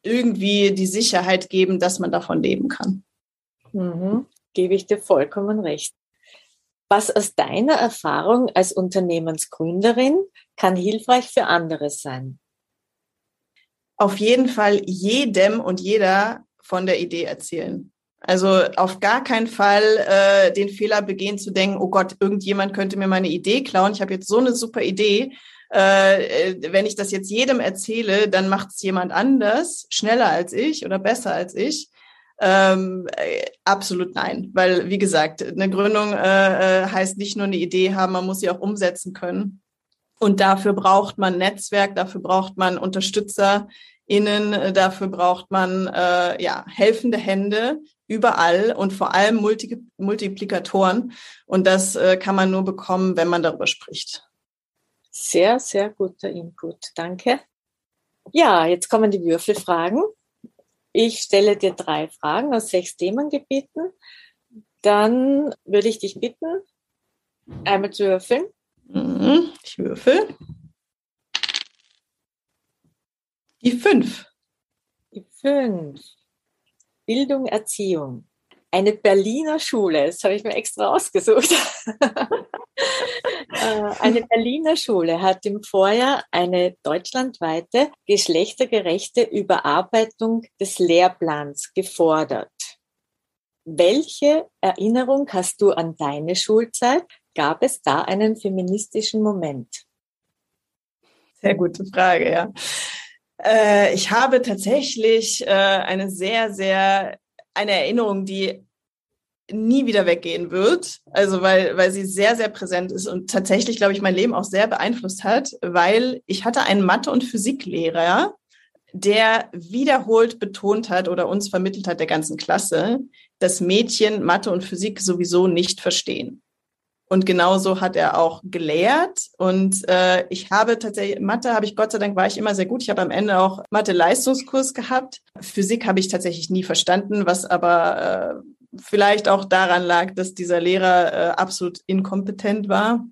irgendwie 0.01 0.71
die 0.71 0.87
Sicherheit 0.87 1.49
geben, 1.49 1.79
dass 1.79 1.99
man 1.99 2.11
davon 2.11 2.41
leben 2.41 2.67
kann. 2.67 3.03
Mhm. 3.71 4.25
Gebe 4.53 4.73
ich 4.73 4.87
dir 4.87 4.97
vollkommen 4.97 5.59
recht. 5.59 5.93
Was 6.89 7.15
aus 7.15 7.35
deiner 7.35 7.75
Erfahrung 7.75 8.49
als 8.55 8.71
Unternehmensgründerin 8.71 10.17
kann 10.55 10.75
hilfreich 10.75 11.29
für 11.29 11.45
andere 11.45 11.91
sein? 11.91 12.39
Auf 13.97 14.17
jeden 14.17 14.47
Fall 14.47 14.81
jedem 14.85 15.59
und 15.59 15.79
jeder 15.79 16.45
von 16.63 16.87
der 16.87 16.99
Idee 16.99 17.25
erzählen. 17.25 17.91
Also 18.21 18.63
auf 18.75 18.99
gar 18.99 19.23
keinen 19.23 19.47
Fall 19.47 19.83
äh, 19.83 20.51
den 20.51 20.69
Fehler 20.69 21.01
begehen 21.01 21.37
zu 21.37 21.51
denken, 21.51 21.77
oh 21.77 21.89
Gott, 21.89 22.17
irgendjemand 22.19 22.73
könnte 22.73 22.97
mir 22.97 23.07
meine 23.07 23.29
Idee 23.29 23.63
klauen. 23.63 23.93
Ich 23.93 24.01
habe 24.01 24.13
jetzt 24.13 24.27
so 24.27 24.39
eine 24.39 24.53
super 24.53 24.81
Idee. 24.81 25.33
Äh, 25.73 26.51
äh 26.51 26.73
wenn 26.73 26.85
ich 26.85 26.95
das 26.95 27.11
jetzt 27.11 27.29
jedem 27.29 27.59
erzähle, 27.59 28.27
dann 28.27 28.49
macht 28.49 28.69
es 28.69 28.81
jemand 28.81 29.11
anders, 29.11 29.87
schneller 29.89 30.27
als 30.27 30.51
ich 30.51 30.85
oder 30.85 30.99
besser 30.99 31.33
als 31.33 31.55
ich. 31.55 31.89
Ähm, 32.41 33.07
äh, 33.17 33.45
absolut 33.65 34.15
nein, 34.15 34.49
weil 34.53 34.89
wie 34.89 34.97
gesagt, 34.97 35.43
eine 35.43 35.69
Gründung 35.69 36.13
äh, 36.13 36.83
äh, 36.83 36.87
heißt 36.87 37.17
nicht 37.17 37.35
nur 37.35 37.45
eine 37.45 37.57
Idee 37.57 37.95
haben, 37.95 38.13
man 38.13 38.25
muss 38.25 38.39
sie 38.39 38.49
auch 38.49 38.59
umsetzen 38.59 39.13
können. 39.13 39.61
Und 40.19 40.39
dafür 40.39 40.73
braucht 40.73 41.17
man 41.17 41.37
Netzwerk, 41.37 41.95
dafür 41.95 42.21
braucht 42.21 42.57
man 42.57 42.77
UnterstützerInnen, 44.09 44.73
dafür 44.73 45.07
braucht 45.07 45.51
man 45.51 45.87
äh, 45.87 46.41
ja 46.41 46.65
helfende 46.67 47.17
Hände, 47.17 47.79
überall 48.07 48.73
und 48.75 48.91
vor 48.91 49.13
allem 49.13 49.35
Multi 49.35 49.77
Multiplikatoren. 49.97 51.13
Und 51.45 51.67
das 51.67 51.95
äh, 51.95 52.17
kann 52.17 52.35
man 52.35 52.51
nur 52.51 52.63
bekommen, 52.63 53.15
wenn 53.15 53.27
man 53.27 53.43
darüber 53.43 53.67
spricht. 53.67 54.27
Sehr, 55.11 55.59
sehr 55.59 55.89
guter 55.89 56.29
Input. 56.29 56.91
Danke. 56.95 57.39
Ja, 58.31 58.65
jetzt 58.65 58.89
kommen 58.89 59.11
die 59.11 59.23
Würfelfragen. 59.23 60.03
Ich 60.91 61.19
stelle 61.19 61.55
dir 61.55 61.73
drei 61.73 62.09
Fragen 62.09 62.53
aus 62.53 62.69
sechs 62.69 62.97
Themengebieten. 62.97 63.91
Dann 64.81 65.53
würde 65.65 65.87
ich 65.87 65.99
dich 65.99 66.19
bitten, 66.19 66.61
einmal 67.65 67.91
zu 67.91 68.05
würfeln. 68.05 68.45
Mhm, 68.85 69.49
ich 69.63 69.77
würfel. 69.77 70.35
Die 73.61 73.71
fünf. 73.71 74.25
Die 75.11 75.25
fünf. 75.41 76.01
Bildung, 77.05 77.47
Erziehung. 77.47 78.25
Eine 78.71 78.93
Berliner 78.93 79.59
Schule, 79.59 80.05
das 80.05 80.23
habe 80.23 80.35
ich 80.35 80.43
mir 80.43 80.55
extra 80.55 80.93
ausgesucht. 80.93 81.49
Äh, 83.51 83.93
eine 83.99 84.21
Berliner 84.25 84.77
Schule 84.77 85.21
hat 85.21 85.45
im 85.45 85.61
Vorjahr 85.63 86.23
eine 86.31 86.77
deutschlandweite 86.83 87.91
geschlechtergerechte 88.05 89.23
Überarbeitung 89.23 90.43
des 90.61 90.79
Lehrplans 90.79 91.73
gefordert. 91.73 92.51
Welche 93.65 94.47
Erinnerung 94.61 95.27
hast 95.33 95.61
du 95.61 95.71
an 95.71 95.95
deine 95.97 96.35
Schulzeit? 96.35 97.03
Gab 97.35 97.63
es 97.63 97.81
da 97.81 98.01
einen 98.03 98.37
feministischen 98.37 99.21
Moment? 99.21 99.83
Sehr 101.41 101.55
gute 101.55 101.85
Frage, 101.85 102.31
ja. 102.31 102.53
Äh, 103.43 103.93
ich 103.93 104.11
habe 104.11 104.41
tatsächlich 104.41 105.45
äh, 105.45 105.49
eine 105.49 106.09
sehr, 106.09 106.53
sehr, 106.53 107.17
eine 107.53 107.71
Erinnerung, 107.71 108.25
die 108.25 108.65
nie 109.51 109.85
wieder 109.85 110.05
weggehen 110.05 110.51
wird. 110.51 110.99
Also 111.11 111.41
weil, 111.41 111.75
weil 111.77 111.91
sie 111.91 112.05
sehr, 112.05 112.35
sehr 112.35 112.49
präsent 112.49 112.91
ist 112.91 113.07
und 113.07 113.29
tatsächlich, 113.29 113.77
glaube 113.77 113.93
ich, 113.93 114.01
mein 114.01 114.15
Leben 114.15 114.33
auch 114.33 114.43
sehr 114.43 114.67
beeinflusst 114.67 115.23
hat, 115.23 115.51
weil 115.61 116.21
ich 116.25 116.45
hatte 116.45 116.61
einen 116.63 116.83
Mathe- 116.83 117.11
und 117.11 117.23
Physiklehrer, 117.23 118.35
der 118.91 119.49
wiederholt 119.51 120.39
betont 120.39 120.89
hat 120.89 121.07
oder 121.07 121.27
uns 121.27 121.49
vermittelt 121.49 121.87
hat 121.87 121.99
der 121.99 122.07
ganzen 122.07 122.37
Klasse, 122.37 122.99
dass 123.39 123.61
Mädchen 123.61 124.23
Mathe 124.23 124.51
und 124.51 124.63
Physik 124.63 124.99
sowieso 124.99 125.47
nicht 125.47 125.81
verstehen. 125.81 126.41
Und 127.11 127.25
genauso 127.25 127.81
hat 127.81 127.95
er 127.95 128.19
auch 128.19 128.41
gelehrt. 128.43 129.29
Und 129.37 129.87
äh, 129.89 130.27
ich 130.29 130.51
habe 130.51 130.77
tatsächlich, 130.77 131.19
Mathe 131.19 131.55
habe 131.55 131.65
ich 131.65 131.75
Gott 131.75 131.91
sei 131.91 131.97
Dank, 131.97 132.15
war 132.15 132.27
ich 132.27 132.37
immer 132.37 132.53
sehr 132.53 132.67
gut. 132.67 132.83
Ich 132.83 132.89
habe 132.91 133.01
am 133.01 133.09
Ende 133.09 133.39
auch 133.39 133.63
Mathe-Leistungskurs 133.71 134.75
gehabt. 134.75 135.21
Physik 135.41 135.87
habe 135.87 135.99
ich 135.99 136.07
tatsächlich 136.07 136.51
nie 136.51 136.63
verstanden, 136.63 137.25
was 137.25 137.45
aber 137.45 138.43
äh, 138.43 138.79
vielleicht 138.79 139.27
auch 139.27 139.45
daran 139.45 139.83
lag, 139.83 140.13
dass 140.13 140.35
dieser 140.35 140.61
Lehrer 140.61 141.13
äh, 141.13 141.31
absolut 141.31 141.79
inkompetent 141.87 142.69
war. 142.69 143.03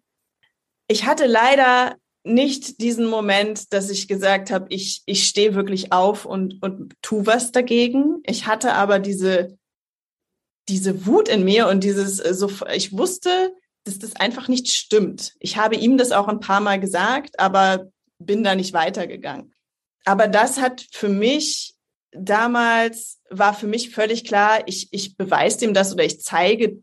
Ich 0.87 1.05
hatte 1.05 1.25
leider 1.25 1.95
nicht 2.23 2.81
diesen 2.81 3.07
Moment, 3.07 3.73
dass 3.73 3.89
ich 3.89 4.07
gesagt 4.07 4.51
habe, 4.51 4.67
ich, 4.69 5.01
ich 5.07 5.27
stehe 5.27 5.55
wirklich 5.55 5.91
auf 5.91 6.25
und, 6.25 6.61
und 6.61 6.93
tu 7.01 7.25
was 7.25 7.51
dagegen. 7.51 8.21
Ich 8.27 8.45
hatte 8.45 8.73
aber 8.73 8.99
diese, 8.99 9.57
diese 10.69 11.07
Wut 11.07 11.29
in 11.29 11.43
mir 11.43 11.67
und 11.67 11.83
dieses, 11.83 12.19
äh, 12.19 12.35
so, 12.35 12.51
ich 12.71 12.95
wusste, 12.95 13.55
dass 13.87 13.99
das 13.99 14.15
einfach 14.15 14.47
nicht 14.47 14.69
stimmt. 14.69 15.33
Ich 15.39 15.57
habe 15.57 15.75
ihm 15.75 15.97
das 15.97 16.11
auch 16.11 16.27
ein 16.27 16.39
paar 16.39 16.59
Mal 16.59 16.79
gesagt, 16.79 17.39
aber 17.39 17.87
bin 18.19 18.43
da 18.43 18.55
nicht 18.55 18.73
weitergegangen. 18.73 19.53
Aber 20.05 20.27
das 20.27 20.59
hat 20.59 20.85
für 20.91 21.09
mich 21.09 21.73
damals, 22.11 23.19
war 23.29 23.53
für 23.53 23.67
mich 23.67 23.91
völlig 23.91 24.23
klar, 24.23 24.61
ich, 24.65 24.89
ich 24.91 25.17
beweise 25.17 25.59
dem 25.59 25.73
das 25.73 25.93
oder 25.93 26.03
ich 26.03 26.21
zeige 26.21 26.81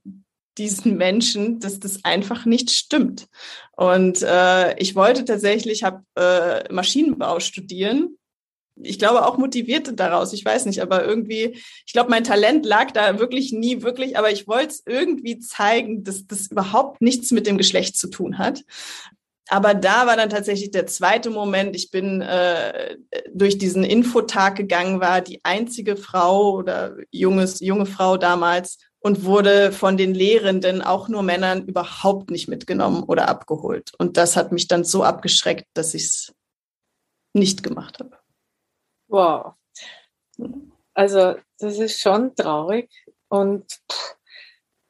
diesen 0.58 0.96
Menschen, 0.96 1.58
dass 1.58 1.80
das 1.80 2.04
einfach 2.04 2.44
nicht 2.44 2.70
stimmt. 2.70 3.26
Und 3.72 4.22
äh, 4.22 4.78
ich 4.78 4.94
wollte 4.94 5.24
tatsächlich, 5.24 5.82
habe 5.82 6.04
äh, 6.16 6.72
Maschinenbau 6.72 7.40
studieren 7.40 8.18
ich 8.76 8.98
glaube 8.98 9.26
auch 9.26 9.38
motiviert 9.38 9.98
daraus, 9.98 10.32
ich 10.32 10.44
weiß 10.44 10.66
nicht, 10.66 10.82
aber 10.82 11.04
irgendwie, 11.04 11.56
ich 11.86 11.92
glaube, 11.92 12.10
mein 12.10 12.24
Talent 12.24 12.66
lag 12.66 12.90
da 12.90 13.18
wirklich 13.18 13.52
nie 13.52 13.82
wirklich, 13.82 14.18
aber 14.18 14.30
ich 14.30 14.48
wollte 14.48 14.68
es 14.68 14.82
irgendwie 14.86 15.38
zeigen, 15.38 16.04
dass 16.04 16.26
das 16.26 16.48
überhaupt 16.48 17.00
nichts 17.00 17.30
mit 17.30 17.46
dem 17.46 17.58
Geschlecht 17.58 17.96
zu 17.96 18.08
tun 18.08 18.38
hat. 18.38 18.64
Aber 19.48 19.74
da 19.74 20.06
war 20.06 20.16
dann 20.16 20.30
tatsächlich 20.30 20.70
der 20.70 20.86
zweite 20.86 21.28
Moment. 21.28 21.76
Ich 21.76 21.90
bin 21.90 22.22
äh, 22.22 22.96
durch 23.32 23.58
diesen 23.58 23.84
Infotag 23.84 24.56
gegangen, 24.56 25.00
war 25.00 25.20
die 25.20 25.40
einzige 25.44 25.96
Frau 25.96 26.54
oder 26.54 26.96
junges, 27.10 27.60
junge 27.60 27.86
Frau 27.86 28.16
damals 28.16 28.78
und 29.00 29.24
wurde 29.24 29.70
von 29.70 29.98
den 29.98 30.14
Lehrenden, 30.14 30.80
auch 30.80 31.08
nur 31.08 31.22
Männern, 31.22 31.66
überhaupt 31.66 32.30
nicht 32.30 32.48
mitgenommen 32.48 33.02
oder 33.02 33.28
abgeholt. 33.28 33.92
Und 33.98 34.16
das 34.16 34.34
hat 34.34 34.50
mich 34.50 34.66
dann 34.66 34.82
so 34.82 35.04
abgeschreckt, 35.04 35.66
dass 35.74 35.92
ich 35.92 36.04
es 36.04 36.32
nicht 37.34 37.62
gemacht 37.62 37.98
habe. 37.98 38.23
Wow. 39.14 39.54
Also 40.92 41.36
das 41.60 41.78
ist 41.78 42.00
schon 42.00 42.34
traurig 42.34 42.90
und 43.28 43.64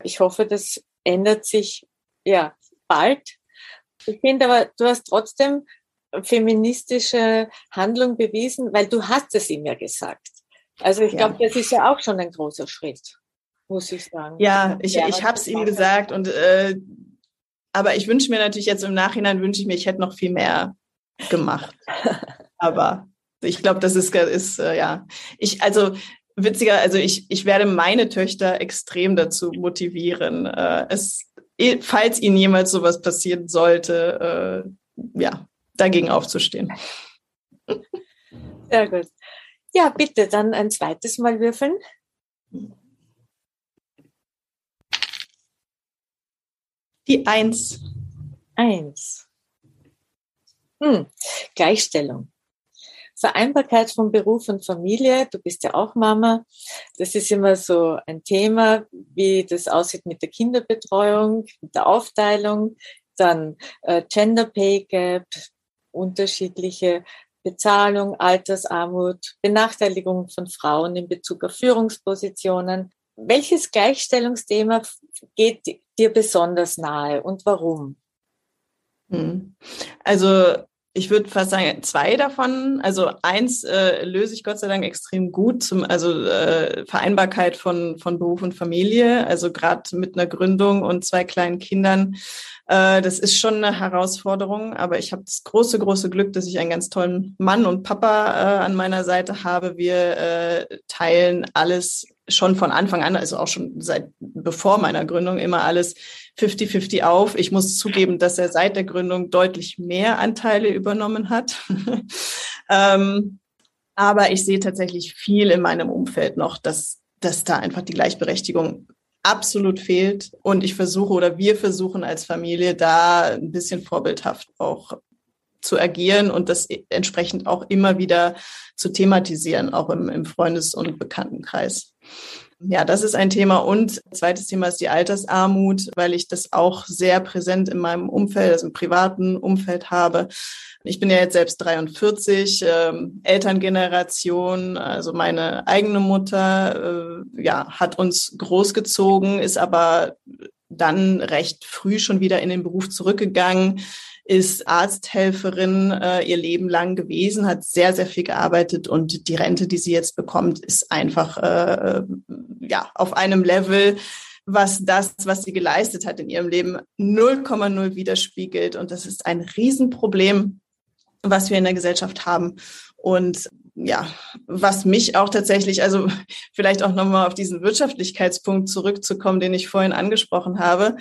ich 0.03 0.21
hoffe, 0.21 0.47
das 0.47 0.83
ändert 1.05 1.45
sich 1.45 1.87
ja 2.25 2.57
bald. 2.89 3.23
Ich 4.07 4.21
finde 4.21 4.47
aber, 4.47 4.71
du 4.79 4.87
hast 4.87 5.05
trotzdem 5.09 5.67
feministische 6.23 7.51
Handlung 7.71 8.17
bewiesen, 8.17 8.73
weil 8.73 8.87
du 8.87 9.07
hast 9.07 9.35
es 9.35 9.51
ihm 9.51 9.67
ja 9.67 9.75
gesagt. 9.75 10.29
Also 10.81 11.03
ich 11.03 11.13
ja. 11.13 11.19
glaube, 11.19 11.45
das 11.45 11.55
ist 11.55 11.71
ja 11.71 11.93
auch 11.93 12.01
schon 12.01 12.19
ein 12.19 12.31
großer 12.31 12.67
Schritt, 12.67 13.19
muss 13.69 13.93
ich 13.93 14.07
sagen. 14.07 14.37
Ja, 14.39 14.79
ich, 14.81 14.95
ja, 14.95 15.07
ich 15.07 15.23
habe 15.23 15.37
es 15.37 15.47
ihm 15.47 15.67
gesagt 15.67 16.13
und 16.13 16.29
äh, 16.29 16.77
aber 17.75 17.95
ich 17.95 18.09
wünsche 18.09 18.31
mir 18.31 18.39
natürlich 18.39 18.67
jetzt 18.67 18.85
im 18.85 18.95
Nachhinein 18.95 19.43
wünsche 19.43 19.61
ich 19.61 19.67
mir, 19.67 19.75
ich 19.75 19.85
hätte 19.85 20.01
noch 20.01 20.15
viel 20.15 20.31
mehr 20.31 20.75
gemacht. 21.29 21.77
aber 22.57 23.07
ich 23.45 23.59
glaube, 23.63 23.81
das 23.81 23.97
ist, 23.97 24.15
ist 24.15 24.59
äh, 24.59 24.77
ja, 24.77 25.07
ich, 25.39 25.63
also 25.63 25.97
witziger, 26.37 26.81
also 26.81 26.99
ich, 26.99 27.31
ich 27.31 27.45
werde 27.45 27.67
meine 27.67 28.09
Töchter 28.09 28.61
extrem 28.61 29.17
dazu 29.17 29.53
motivieren, 29.53 30.47
äh, 30.47 30.87
es, 30.89 31.31
falls 31.81 32.21
ihnen 32.21 32.37
jemals 32.37 32.71
sowas 32.71 33.01
passieren 33.01 33.49
sollte, 33.49 34.65
äh, 34.65 35.21
ja, 35.21 35.49
dagegen 35.75 36.11
aufzustehen. 36.11 36.73
Sehr 38.71 38.89
gut. 38.89 39.09
Ja, 39.73 39.89
bitte 39.91 40.29
dann 40.29 40.55
ein 40.55 40.71
zweites 40.71 41.19
Mal 41.19 41.41
würfeln. 41.41 41.75
Die 47.07 47.27
Eins. 47.27 47.81
Eins. 48.55 49.29
Hm. 50.83 51.07
Gleichstellung. 51.55 52.33
Vereinbarkeit 53.17 53.91
von 53.91 54.11
Beruf 54.11 54.49
und 54.49 54.65
Familie, 54.65 55.27
du 55.31 55.39
bist 55.39 55.63
ja 55.63 55.75
auch 55.75 55.95
Mama, 55.95 56.45
das 56.99 57.15
ist 57.15 57.31
immer 57.31 57.57
so 57.57 57.99
ein 58.07 58.25
Thema, 58.25 58.87
wie 58.91 59.45
das 59.45 59.69
aussieht 59.69 60.05
mit 60.07 60.23
der 60.23 60.31
Kinderbetreuung, 60.31 61.47
mit 61.61 61.75
der 61.75 61.87
Aufteilung, 61.87 62.77
dann 63.17 63.57
äh, 63.83 64.03
Gender 64.09 64.47
Pay 64.47 64.85
Gap, 64.85 65.27
unterschiedliche 65.93 67.05
Bezahlung, 67.45 68.19
Altersarmut, 68.19 69.35
Benachteiligung 69.43 70.29
von 70.29 70.49
Frauen 70.49 70.97
in 70.97 71.09
Bezug 71.09 71.45
auf 71.45 71.53
Führungspositionen. 71.53 72.93
Welches 73.17 73.71
Gleichstellungsthema 73.71 74.83
geht 75.37 75.63
dir 75.99 76.13
besonders 76.13 76.79
nahe 76.79 77.23
und 77.23 77.47
warum? 77.47 77.97
Hm. 79.11 79.55
Also 80.03 80.65
ich 80.97 81.11
würde 81.11 81.29
fast 81.29 81.51
sagen, 81.51 81.83
zwei 81.83 82.17
davon. 82.17 82.81
Also 82.81 83.11
eins 83.23 83.65
äh, 83.65 84.05
löse 84.05 84.33
ich 84.33 84.45
Gott 84.45 84.61
sei 84.61 84.69
Dank 84.69 84.85
extrem 84.85 85.33
gut, 85.33 85.65
zum, 85.65 85.83
also 85.83 86.25
äh, 86.25 86.87
Vereinbarkeit 86.87 87.57
von, 87.57 87.99
von 87.99 88.21
Beruf 88.21 88.43
und 88.43 88.55
Familie. 88.55 89.27
Also 89.27 89.51
gerade 89.51 89.97
mit 89.97 90.17
einer 90.17 90.29
Gründung 90.29 90.83
und 90.83 91.05
zwei 91.05 91.25
kleinen 91.25 91.59
Kindern. 91.59 92.15
Äh, 92.69 93.03
das 93.03 93.19
ist 93.19 93.37
schon 93.37 93.65
eine 93.65 93.79
Herausforderung, 93.79 94.73
aber 94.73 95.01
ich 95.01 95.13
habe 95.13 95.25
das 95.25 95.43
große, 95.43 95.81
große 95.81 96.11
Glück, 96.11 96.33
dass 96.33 96.47
ich 96.47 96.61
einen 96.61 96.71
ganz 96.71 96.91
tollen 96.91 97.35
Mann 97.39 97.67
und 97.67 97.83
Papa 97.83 98.27
äh, 98.27 98.65
an 98.65 98.77
meiner 98.77 99.03
Seite 99.03 99.43
habe. 99.43 99.77
Wir 99.77 100.17
äh, 100.17 100.79
teilen 100.87 101.45
alles 101.55 102.07
schon 102.29 102.57
von 102.57 102.71
Anfang 102.71 103.03
an, 103.03 103.17
also 103.17 103.37
auch 103.37 103.49
schon 103.49 103.81
seit 103.81 104.09
bevor 104.19 104.79
meiner 104.79 105.05
Gründung 105.05 105.39
immer 105.39 105.63
alles 105.65 105.95
50-50 106.39 107.03
auf. 107.03 107.37
Ich 107.37 107.53
muss 107.53 107.79
zugeben, 107.79 108.19
dass 108.19 108.39
er 108.39 108.49
seit 108.49 108.77
der 108.77 108.85
Gründung 108.85 109.31
deutlich 109.31 109.79
mehr 109.79 110.19
Anteile 110.19 110.69
übernommen 110.69 111.29
hat. 111.29 111.57
ähm, 112.71 113.39
aber 113.95 114.33
ich 114.33 114.45
sehe 114.45 114.59
tatsächlich 114.59 115.15
viel 115.15 115.51
in 115.51 115.61
meinem 115.61 115.91
Umfeld 115.91 116.37
noch, 116.37 116.59
dass, 116.59 117.01
dass 117.21 117.45
da 117.45 117.57
einfach 117.57 117.83
die 117.83 117.95
Gleichberechtigung 117.95 118.89
absolut 119.23 119.81
fehlt. 119.81 120.33
Und 120.43 120.65
ich 120.65 120.75
versuche 120.75 121.13
oder 121.13 121.39
wir 121.39 121.57
versuchen 121.57 122.05
als 122.05 122.25
Familie 122.25 122.75
da 122.75 123.23
ein 123.35 123.53
bisschen 123.53 123.83
vorbildhaft 123.83 124.49
auch 124.59 124.99
zu 125.61 125.81
agieren 125.81 126.31
und 126.31 126.49
das 126.49 126.69
entsprechend 126.91 127.47
auch 127.47 127.65
immer 127.71 127.99
wieder 127.99 128.37
zu 128.77 128.91
thematisieren, 128.91 129.73
auch 129.73 129.89
im, 129.89 130.09
im 130.09 130.27
Freundes- 130.27 130.75
und 130.75 130.99
Bekanntenkreis. 130.99 131.94
Ja, 132.67 132.85
das 132.85 133.03
ist 133.03 133.15
ein 133.15 133.31
Thema. 133.31 133.59
Und 133.59 134.01
zweites 134.15 134.47
Thema 134.47 134.69
ist 134.69 134.81
die 134.81 134.89
Altersarmut, 134.89 135.91
weil 135.97 136.15
ich 136.15 136.29
das 136.29 136.53
auch 136.53 136.87
sehr 136.87 137.21
präsent 137.21 137.69
in 137.69 137.79
meinem 137.79 138.09
Umfeld, 138.09 138.53
also 138.53 138.69
im 138.69 138.73
privaten 138.73 139.37
Umfeld 139.37 139.91
habe. 139.91 140.29
Ich 140.83 141.01
bin 141.01 141.11
ja 141.11 141.17
jetzt 141.17 141.35
selbst 141.35 141.59
43, 141.59 142.65
ähm, 142.67 143.21
Elterngeneration, 143.23 144.79
also 144.79 145.13
meine 145.13 145.67
eigene 145.67 146.01
Mutter, 146.01 147.25
äh, 147.37 147.43
ja, 147.43 147.67
hat 147.69 147.99
uns 147.99 148.35
großgezogen, 148.39 149.41
ist 149.41 149.59
aber 149.59 150.17
dann 150.69 151.21
recht 151.21 151.65
früh 151.65 151.99
schon 151.99 152.21
wieder 152.21 152.41
in 152.41 152.49
den 152.49 152.63
Beruf 152.63 152.89
zurückgegangen, 152.89 153.81
ist 154.25 154.67
Arzthelferin 154.67 155.91
äh, 155.91 156.23
ihr 156.23 156.39
Leben 156.39 156.69
lang 156.69 156.97
gewesen, 156.97 157.47
hat 157.47 157.65
sehr, 157.65 157.93
sehr 157.93 158.07
viel 158.07 158.25
gearbeitet 158.25 158.89
und 158.89 159.29
die 159.29 159.35
Rente, 159.35 159.67
die 159.67 159.79
sie 159.79 159.93
jetzt 159.93 160.17
bekommt, 160.17 160.65
ist 160.65 160.91
einfach 160.91 161.37
äh, 161.39 162.03
ja 162.61 162.91
auf 162.95 163.15
einem 163.15 163.45
Level, 163.45 163.97
was 164.47 164.85
das, 164.85 165.15
was 165.25 165.43
sie 165.43 165.53
geleistet 165.53 166.07
hat 166.07 166.21
in 166.21 166.31
ihrem 166.31 166.49
Leben, 166.49 166.79
0,0 166.99 167.95
widerspiegelt. 167.95 168.77
Und 168.77 168.91
das 168.91 169.07
ist 169.07 169.27
ein 169.27 169.41
Riesenproblem, 169.41 170.61
was 171.23 171.51
wir 171.51 171.59
in 171.59 171.65
der 171.65 171.75
Gesellschaft 171.75 172.27
haben. 172.27 172.57
Und 172.97 173.51
ja, 173.75 174.07
was 174.47 174.85
mich 174.85 175.17
auch 175.17 175.29
tatsächlich, 175.29 175.83
also 175.83 176.09
vielleicht 176.53 176.83
auch 176.83 176.95
nochmal 176.95 177.27
auf 177.27 177.35
diesen 177.35 177.63
Wirtschaftlichkeitspunkt 177.63 178.69
zurückzukommen, 178.69 179.41
den 179.41 179.55
ich 179.55 179.69
vorhin 179.69 179.93
angesprochen 179.93 180.59
habe 180.59 180.97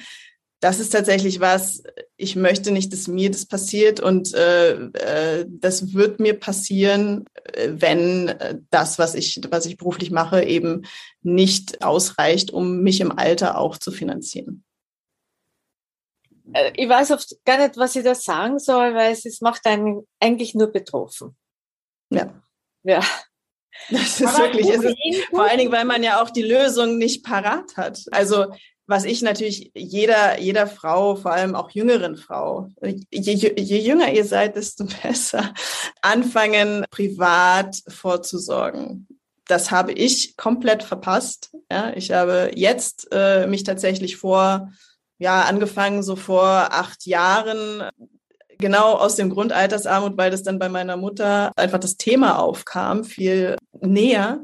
das 0.63 0.80
ist 0.80 0.91
tatsächlich 0.91 1.41
was, 1.41 1.84
ich 2.15 2.38
möchte 2.38 2.71
nicht, 2.71 2.93
dass 2.93 3.10
mir 3.10 3.30
das 3.30 3.45
passiert 3.45 3.99
und 3.99 4.34
äh, 4.34 4.76
äh, 4.76 5.45
das 5.45 5.93
wird 5.93 6.21
mir 6.21 6.39
passieren, 6.39 7.26
äh, 7.34 7.71
wenn 7.73 8.30
äh, 8.30 8.60
das, 8.69 8.97
was 8.97 9.13
ich, 9.13 9.41
was 9.49 9.65
ich 9.65 9.76
beruflich 9.76 10.10
mache, 10.10 10.42
eben 10.42 10.83
nicht 11.21 11.83
ausreicht, 11.83 12.52
um 12.52 12.79
mich 12.79 13.02
im 13.02 13.12
Alter 13.12 13.58
auch 13.58 13.77
zu 13.77 13.92
finanzieren. 13.92 14.63
Äh, 16.54 16.71
ich 16.77 16.87
weiß 16.87 17.12
oft 17.12 17.35
gar 17.44 17.58
nicht, 17.58 17.75
was 17.75 17.98
ich 17.98 18.06
da 18.06 18.15
sagen 18.15 18.58
soll, 18.58 18.96
weil 18.96 19.12
es, 19.12 19.25
es 19.25 19.42
macht 19.42 19.65
einen 19.65 20.08
eigentlich 20.21 20.56
nur 20.56 20.67
betroffen. 20.67 21.35
Ja. 22.10 22.42
Ja. 22.83 23.02
Das 23.90 24.21
ist 24.21 24.27
Aber 24.27 24.46
wirklich, 24.46 24.69
ist, 24.69 25.25
vor 25.29 25.44
allen 25.44 25.58
Dingen, 25.58 25.71
weil 25.73 25.83
man 25.83 26.04
ja 26.04 26.21
auch 26.21 26.29
die 26.29 26.44
Lösung 26.44 26.98
nicht 26.98 27.25
parat 27.25 27.75
hat. 27.75 28.00
Also 28.12 28.46
was 28.86 29.06
ich 29.06 29.21
natürlich 29.21 29.71
jeder, 29.75 30.40
jeder 30.40 30.67
Frau, 30.67 31.15
vor 31.15 31.31
allem 31.31 31.56
auch 31.56 31.71
jüngeren 31.71 32.17
Frau, 32.17 32.69
je, 32.81 33.54
je 33.58 33.79
jünger 33.79 34.12
ihr 34.12 34.25
seid, 34.25 34.56
desto 34.56 34.86
besser, 35.04 35.54
anfangen, 36.02 36.86
privat 36.90 37.77
vorzusorgen. 37.88 39.08
Das 39.48 39.71
habe 39.71 39.92
ich 39.92 40.38
komplett 40.38 40.84
verpasst. 40.84 41.52
Ja, 41.71 41.94
ich 41.96 42.12
habe 42.12 42.52
jetzt 42.56 43.08
äh, 43.12 43.46
mich 43.48 43.63
tatsächlich 43.63 44.17
vor, 44.17 44.71
ja, 45.17 45.42
angefangen 45.42 46.04
so 46.04 46.15
vor 46.15 46.46
acht 46.46 47.06
Jahren 47.06 47.90
genau 48.58 48.94
aus 48.94 49.15
dem 49.15 49.29
Grund 49.29 49.52
Altersarmut, 49.52 50.17
weil 50.17 50.31
das 50.31 50.44
dann 50.44 50.60
bei 50.60 50.69
meiner 50.69 50.96
Mutter 50.96 51.52
einfach 51.56 51.79
das 51.79 51.98
Thema 51.98 52.40
aufkam, 52.40 53.04
viel 53.04 53.58
näher 53.81 54.44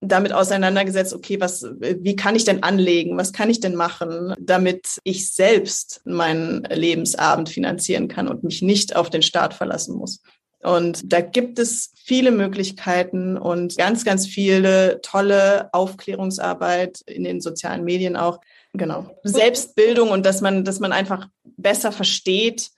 damit 0.00 0.32
auseinandergesetzt, 0.32 1.12
okay, 1.12 1.40
was, 1.40 1.64
wie 1.78 2.16
kann 2.16 2.34
ich 2.34 2.44
denn 2.44 2.62
anlegen? 2.62 3.18
Was 3.18 3.32
kann 3.32 3.50
ich 3.50 3.60
denn 3.60 3.74
machen, 3.74 4.34
damit 4.40 4.98
ich 5.04 5.30
selbst 5.30 6.00
meinen 6.04 6.64
Lebensabend 6.64 7.50
finanzieren 7.50 8.08
kann 8.08 8.26
und 8.26 8.42
mich 8.42 8.62
nicht 8.62 8.96
auf 8.96 9.10
den 9.10 9.22
Staat 9.22 9.52
verlassen 9.52 9.96
muss? 9.96 10.22
Und 10.62 11.10
da 11.10 11.20
gibt 11.20 11.58
es 11.58 11.92
viele 11.96 12.30
Möglichkeiten 12.30 13.38
und 13.38 13.76
ganz, 13.78 14.04
ganz 14.04 14.26
viele 14.26 15.00
tolle 15.00 15.72
Aufklärungsarbeit 15.72 17.00
in 17.06 17.24
den 17.24 17.40
sozialen 17.40 17.84
Medien 17.84 18.16
auch. 18.16 18.40
Genau. 18.74 19.06
Selbstbildung 19.24 20.10
und 20.10 20.24
dass 20.24 20.42
man, 20.42 20.64
dass 20.64 20.80
man 20.80 20.92
einfach 20.92 21.28
besser 21.44 21.92
versteht, 21.92 22.70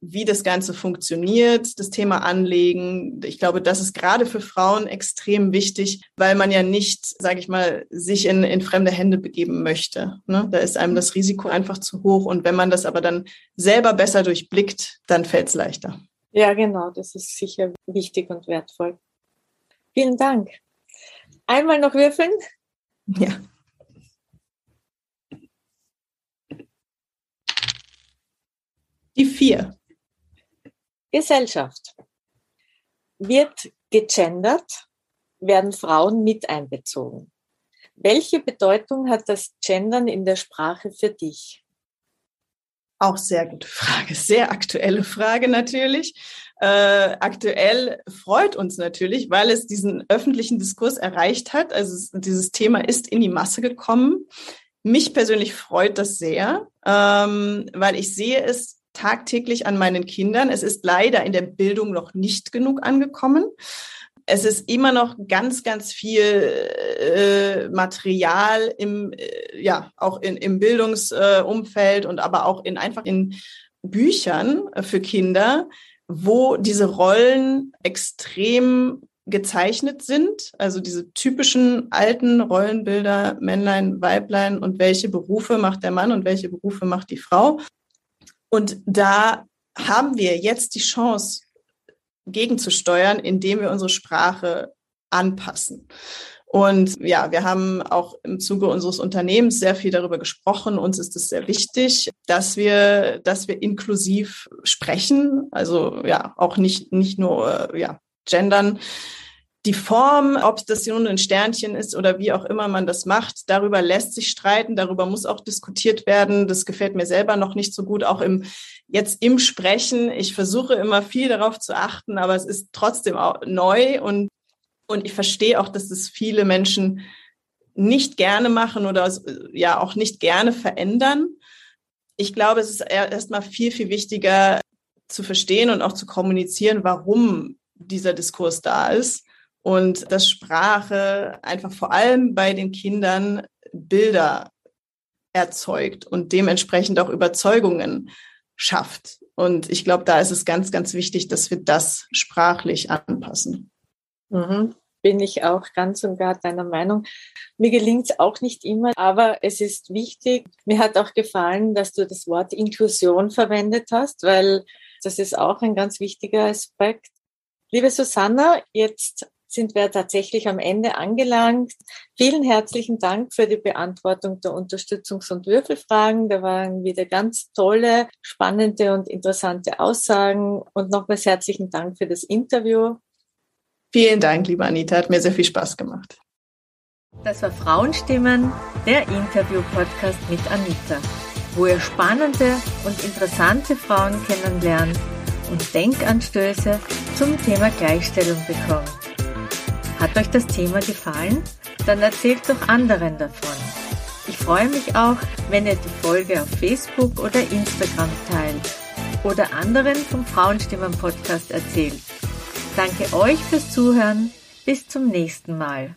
wie 0.00 0.24
das 0.24 0.42
Ganze 0.44 0.72
funktioniert, 0.72 1.78
das 1.78 1.90
Thema 1.90 2.18
Anlegen. 2.18 3.20
Ich 3.24 3.38
glaube, 3.38 3.60
das 3.60 3.80
ist 3.80 3.92
gerade 3.92 4.24
für 4.24 4.40
Frauen 4.40 4.86
extrem 4.86 5.52
wichtig, 5.52 6.02
weil 6.16 6.34
man 6.34 6.50
ja 6.50 6.62
nicht, 6.62 7.06
sage 7.20 7.38
ich 7.38 7.48
mal, 7.48 7.86
sich 7.90 8.26
in, 8.26 8.42
in 8.42 8.62
fremde 8.62 8.90
Hände 8.90 9.18
begeben 9.18 9.62
möchte. 9.62 10.20
Ne? 10.26 10.48
Da 10.50 10.58
ist 10.58 10.78
einem 10.78 10.94
das 10.94 11.14
Risiko 11.14 11.48
einfach 11.48 11.78
zu 11.78 12.02
hoch. 12.02 12.24
Und 12.24 12.44
wenn 12.44 12.54
man 12.54 12.70
das 12.70 12.86
aber 12.86 13.00
dann 13.00 13.26
selber 13.56 13.92
besser 13.92 14.22
durchblickt, 14.22 15.00
dann 15.06 15.24
fällt 15.24 15.48
es 15.48 15.54
leichter. 15.54 16.00
Ja, 16.32 16.54
genau, 16.54 16.90
das 16.90 17.14
ist 17.14 17.36
sicher 17.36 17.72
wichtig 17.86 18.30
und 18.30 18.46
wertvoll. 18.46 18.98
Vielen 19.92 20.16
Dank. 20.16 20.48
Einmal 21.46 21.78
noch 21.80 21.94
würfeln. 21.94 22.30
Ja. 23.06 23.40
Die 29.16 29.24
vier. 29.24 29.79
Gesellschaft. 31.10 31.94
Wird 33.18 33.72
gegendert, 33.90 34.86
werden 35.40 35.72
Frauen 35.72 36.24
mit 36.24 36.48
einbezogen. 36.48 37.30
Welche 37.96 38.40
Bedeutung 38.40 39.10
hat 39.10 39.28
das 39.28 39.54
Gendern 39.64 40.08
in 40.08 40.24
der 40.24 40.36
Sprache 40.36 40.90
für 40.90 41.10
dich? 41.10 41.64
Auch 42.98 43.16
sehr 43.16 43.46
gute 43.46 43.66
Frage, 43.66 44.14
sehr 44.14 44.50
aktuelle 44.52 45.04
Frage 45.04 45.48
natürlich. 45.48 46.14
Äh, 46.60 47.16
aktuell 47.20 48.02
freut 48.08 48.56
uns 48.56 48.76
natürlich, 48.76 49.30
weil 49.30 49.50
es 49.50 49.66
diesen 49.66 50.04
öffentlichen 50.08 50.58
Diskurs 50.58 50.98
erreicht 50.98 51.54
hat. 51.54 51.72
Also 51.72 51.94
es, 51.94 52.10
dieses 52.12 52.52
Thema 52.52 52.86
ist 52.86 53.08
in 53.08 53.22
die 53.22 53.30
Masse 53.30 53.62
gekommen. 53.62 54.26
Mich 54.82 55.14
persönlich 55.14 55.54
freut 55.54 55.96
das 55.96 56.18
sehr, 56.18 56.68
ähm, 56.84 57.70
weil 57.72 57.96
ich 57.96 58.14
sehe 58.14 58.42
es 58.42 58.79
tagtäglich 59.00 59.66
an 59.66 59.78
meinen 59.78 60.06
Kindern. 60.06 60.50
Es 60.50 60.62
ist 60.62 60.84
leider 60.84 61.24
in 61.24 61.32
der 61.32 61.42
Bildung 61.42 61.92
noch 61.92 62.14
nicht 62.14 62.52
genug 62.52 62.84
angekommen. 62.86 63.44
Es 64.26 64.44
ist 64.44 64.70
immer 64.70 64.92
noch 64.92 65.16
ganz, 65.26 65.62
ganz 65.62 65.92
viel 65.92 66.22
äh, 66.22 67.68
Material 67.70 68.72
im, 68.78 69.12
äh, 69.12 69.60
ja, 69.60 69.90
auch 69.96 70.20
in, 70.22 70.36
im 70.36 70.58
Bildungsumfeld 70.58 72.04
äh, 72.04 72.08
und 72.08 72.20
aber 72.20 72.46
auch 72.46 72.64
in 72.64 72.78
einfach 72.78 73.04
in 73.04 73.34
Büchern 73.82 74.64
für 74.82 75.00
Kinder, 75.00 75.68
wo 76.06 76.56
diese 76.56 76.84
Rollen 76.84 77.72
extrem 77.82 79.02
gezeichnet 79.26 80.02
sind, 80.02 80.52
also 80.58 80.80
diese 80.80 81.12
typischen 81.12 81.90
alten 81.90 82.40
Rollenbilder, 82.40 83.38
Männlein, 83.40 84.00
Weiblein 84.00 84.58
und 84.58 84.78
welche 84.78 85.08
Berufe 85.08 85.56
macht 85.56 85.82
der 85.84 85.92
Mann 85.92 86.12
und 86.12 86.24
welche 86.24 86.48
Berufe 86.48 86.84
macht 86.84 87.10
die 87.10 87.16
Frau. 87.16 87.60
Und 88.50 88.78
da 88.84 89.46
haben 89.78 90.18
wir 90.18 90.36
jetzt 90.38 90.74
die 90.74 90.80
Chance, 90.80 91.42
gegenzusteuern, 92.26 93.18
indem 93.18 93.60
wir 93.60 93.70
unsere 93.70 93.88
Sprache 93.88 94.72
anpassen. 95.10 95.88
Und 96.46 96.98
ja, 97.00 97.30
wir 97.30 97.44
haben 97.44 97.80
auch 97.80 98.16
im 98.24 98.40
Zuge 98.40 98.66
unseres 98.66 98.98
Unternehmens 98.98 99.60
sehr 99.60 99.76
viel 99.76 99.92
darüber 99.92 100.18
gesprochen. 100.18 100.78
Uns 100.78 100.98
ist 100.98 101.14
es 101.14 101.28
sehr 101.28 101.46
wichtig, 101.46 102.10
dass 102.26 102.56
wir, 102.56 103.20
dass 103.20 103.46
wir 103.46 103.62
inklusiv 103.62 104.48
sprechen. 104.64 105.46
Also 105.52 106.02
ja, 106.04 106.34
auch 106.36 106.56
nicht, 106.56 106.92
nicht 106.92 107.20
nur, 107.20 107.72
äh, 107.72 107.80
ja, 107.80 108.00
gendern, 108.24 108.80
die 109.66 109.74
Form, 109.74 110.38
ob 110.42 110.64
das 110.66 110.86
nun 110.86 111.06
ein 111.06 111.18
Sternchen 111.18 111.74
ist 111.74 111.94
oder 111.94 112.18
wie 112.18 112.32
auch 112.32 112.46
immer 112.46 112.66
man 112.66 112.86
das 112.86 113.04
macht, 113.04 113.50
darüber 113.50 113.82
lässt 113.82 114.14
sich 114.14 114.30
streiten, 114.30 114.74
darüber 114.74 115.04
muss 115.04 115.26
auch 115.26 115.40
diskutiert 115.40 116.06
werden. 116.06 116.48
Das 116.48 116.64
gefällt 116.64 116.94
mir 116.94 117.04
selber 117.04 117.36
noch 117.36 117.54
nicht 117.54 117.74
so 117.74 117.84
gut, 117.84 118.02
auch 118.02 118.22
im, 118.22 118.44
jetzt 118.88 119.22
im 119.22 119.38
Sprechen. 119.38 120.10
Ich 120.10 120.34
versuche 120.34 120.74
immer 120.74 121.02
viel 121.02 121.28
darauf 121.28 121.58
zu 121.58 121.76
achten, 121.76 122.16
aber 122.16 122.34
es 122.34 122.46
ist 122.46 122.68
trotzdem 122.72 123.18
auch 123.18 123.42
neu 123.44 124.00
und, 124.00 124.30
und 124.86 125.04
ich 125.04 125.12
verstehe 125.12 125.60
auch, 125.60 125.68
dass 125.68 125.88
das 125.88 126.08
viele 126.08 126.46
Menschen 126.46 127.00
nicht 127.74 128.16
gerne 128.16 128.48
machen 128.48 128.86
oder 128.86 129.12
ja 129.52 129.78
auch 129.78 129.94
nicht 129.94 130.20
gerne 130.20 130.52
verändern. 130.52 131.28
Ich 132.16 132.32
glaube, 132.32 132.60
es 132.60 132.70
ist 132.70 132.80
erstmal 132.80 133.42
viel, 133.42 133.72
viel 133.72 133.90
wichtiger 133.90 134.60
zu 135.06 135.22
verstehen 135.22 135.68
und 135.68 135.82
auch 135.82 135.92
zu 135.92 136.06
kommunizieren, 136.06 136.82
warum 136.82 137.58
dieser 137.74 138.14
Diskurs 138.14 138.62
da 138.62 138.88
ist 138.88 139.24
und 139.62 140.10
dass 140.10 140.28
Sprache 140.28 141.38
einfach 141.42 141.72
vor 141.72 141.92
allem 141.92 142.34
bei 142.34 142.52
den 142.52 142.72
Kindern 142.72 143.46
Bilder 143.72 144.50
erzeugt 145.32 146.06
und 146.06 146.32
dementsprechend 146.32 146.98
auch 146.98 147.08
Überzeugungen 147.08 148.10
schafft. 148.56 149.20
Und 149.36 149.70
ich 149.70 149.84
glaube, 149.84 150.04
da 150.04 150.20
ist 150.20 150.30
es 150.30 150.44
ganz, 150.44 150.70
ganz 150.70 150.92
wichtig, 150.92 151.28
dass 151.28 151.50
wir 151.50 151.62
das 151.62 152.06
sprachlich 152.12 152.90
anpassen. 152.90 153.70
Mhm. 154.28 154.74
Bin 155.02 155.18
ich 155.18 155.44
auch 155.44 155.66
ganz 155.74 156.04
und 156.04 156.18
gar 156.18 156.38
deiner 156.38 156.64
Meinung. 156.64 157.04
Mir 157.56 157.70
gelingt 157.70 158.10
es 158.10 158.18
auch 158.18 158.42
nicht 158.42 158.66
immer, 158.66 158.92
aber 158.96 159.38
es 159.42 159.62
ist 159.62 159.88
wichtig. 159.88 160.46
Mir 160.66 160.78
hat 160.78 160.98
auch 160.98 161.14
gefallen, 161.14 161.74
dass 161.74 161.92
du 161.92 162.06
das 162.06 162.26
Wort 162.26 162.52
Inklusion 162.52 163.30
verwendet 163.30 163.88
hast, 163.92 164.24
weil 164.24 164.64
das 165.02 165.18
ist 165.18 165.38
auch 165.38 165.62
ein 165.62 165.74
ganz 165.74 166.00
wichtiger 166.00 166.44
Aspekt. 166.44 167.06
Liebe 167.70 167.90
Susanna, 167.90 168.62
jetzt 168.74 169.26
sind 169.50 169.74
wir 169.74 169.90
tatsächlich 169.90 170.48
am 170.48 170.58
Ende 170.58 170.96
angelangt. 170.96 171.72
Vielen 172.16 172.42
herzlichen 172.42 172.98
Dank 172.98 173.34
für 173.34 173.46
die 173.46 173.56
Beantwortung 173.56 174.40
der 174.40 174.52
Unterstützungs- 174.52 175.32
und 175.32 175.46
Würfelfragen. 175.46 176.28
Da 176.28 176.42
waren 176.42 176.84
wieder 176.84 177.04
ganz 177.04 177.52
tolle, 177.52 178.08
spannende 178.22 178.94
und 178.94 179.08
interessante 179.08 179.80
Aussagen. 179.80 180.62
Und 180.72 180.90
nochmals 180.90 181.26
herzlichen 181.26 181.70
Dank 181.70 181.98
für 181.98 182.06
das 182.06 182.22
Interview. 182.22 182.96
Vielen 183.92 184.20
Dank, 184.20 184.46
liebe 184.46 184.64
Anita. 184.64 184.96
Hat 184.96 185.10
mir 185.10 185.20
sehr 185.20 185.32
viel 185.32 185.44
Spaß 185.44 185.76
gemacht. 185.76 186.18
Das 187.24 187.42
war 187.42 187.50
Frauenstimmen, 187.50 188.52
der 188.86 189.02
Interview-Podcast 189.08 190.18
mit 190.30 190.40
Anita, 190.50 190.98
wo 191.56 191.66
ihr 191.66 191.80
spannende 191.80 192.54
und 192.84 193.02
interessante 193.04 193.74
Frauen 193.74 194.14
kennenlernt 194.26 194.96
und 195.50 195.74
Denkanstöße 195.74 196.78
zum 197.16 197.36
Thema 197.42 197.70
Gleichstellung 197.70 198.38
bekommt. 198.46 199.09
Hat 200.00 200.16
euch 200.16 200.30
das 200.30 200.46
Thema 200.46 200.80
gefallen? 200.80 201.42
Dann 201.84 202.00
erzählt 202.00 202.48
doch 202.48 202.68
anderen 202.68 203.18
davon. 203.18 203.56
Ich 204.26 204.38
freue 204.38 204.68
mich 204.68 204.96
auch, 204.96 205.18
wenn 205.50 205.66
ihr 205.66 205.76
die 205.76 206.06
Folge 206.06 206.40
auf 206.40 206.48
Facebook 206.48 207.20
oder 207.20 207.40
Instagram 207.40 208.08
teilt 208.30 208.74
oder 209.24 209.52
anderen 209.52 209.96
vom 209.96 210.24
Frauenstimmen 210.24 210.92
Podcast 210.92 211.50
erzählt. 211.50 212.00
Danke 212.76 213.14
euch 213.14 213.38
fürs 213.38 213.72
Zuhören. 213.72 214.30
Bis 214.64 214.88
zum 214.88 215.08
nächsten 215.08 215.58
Mal. 215.58 215.94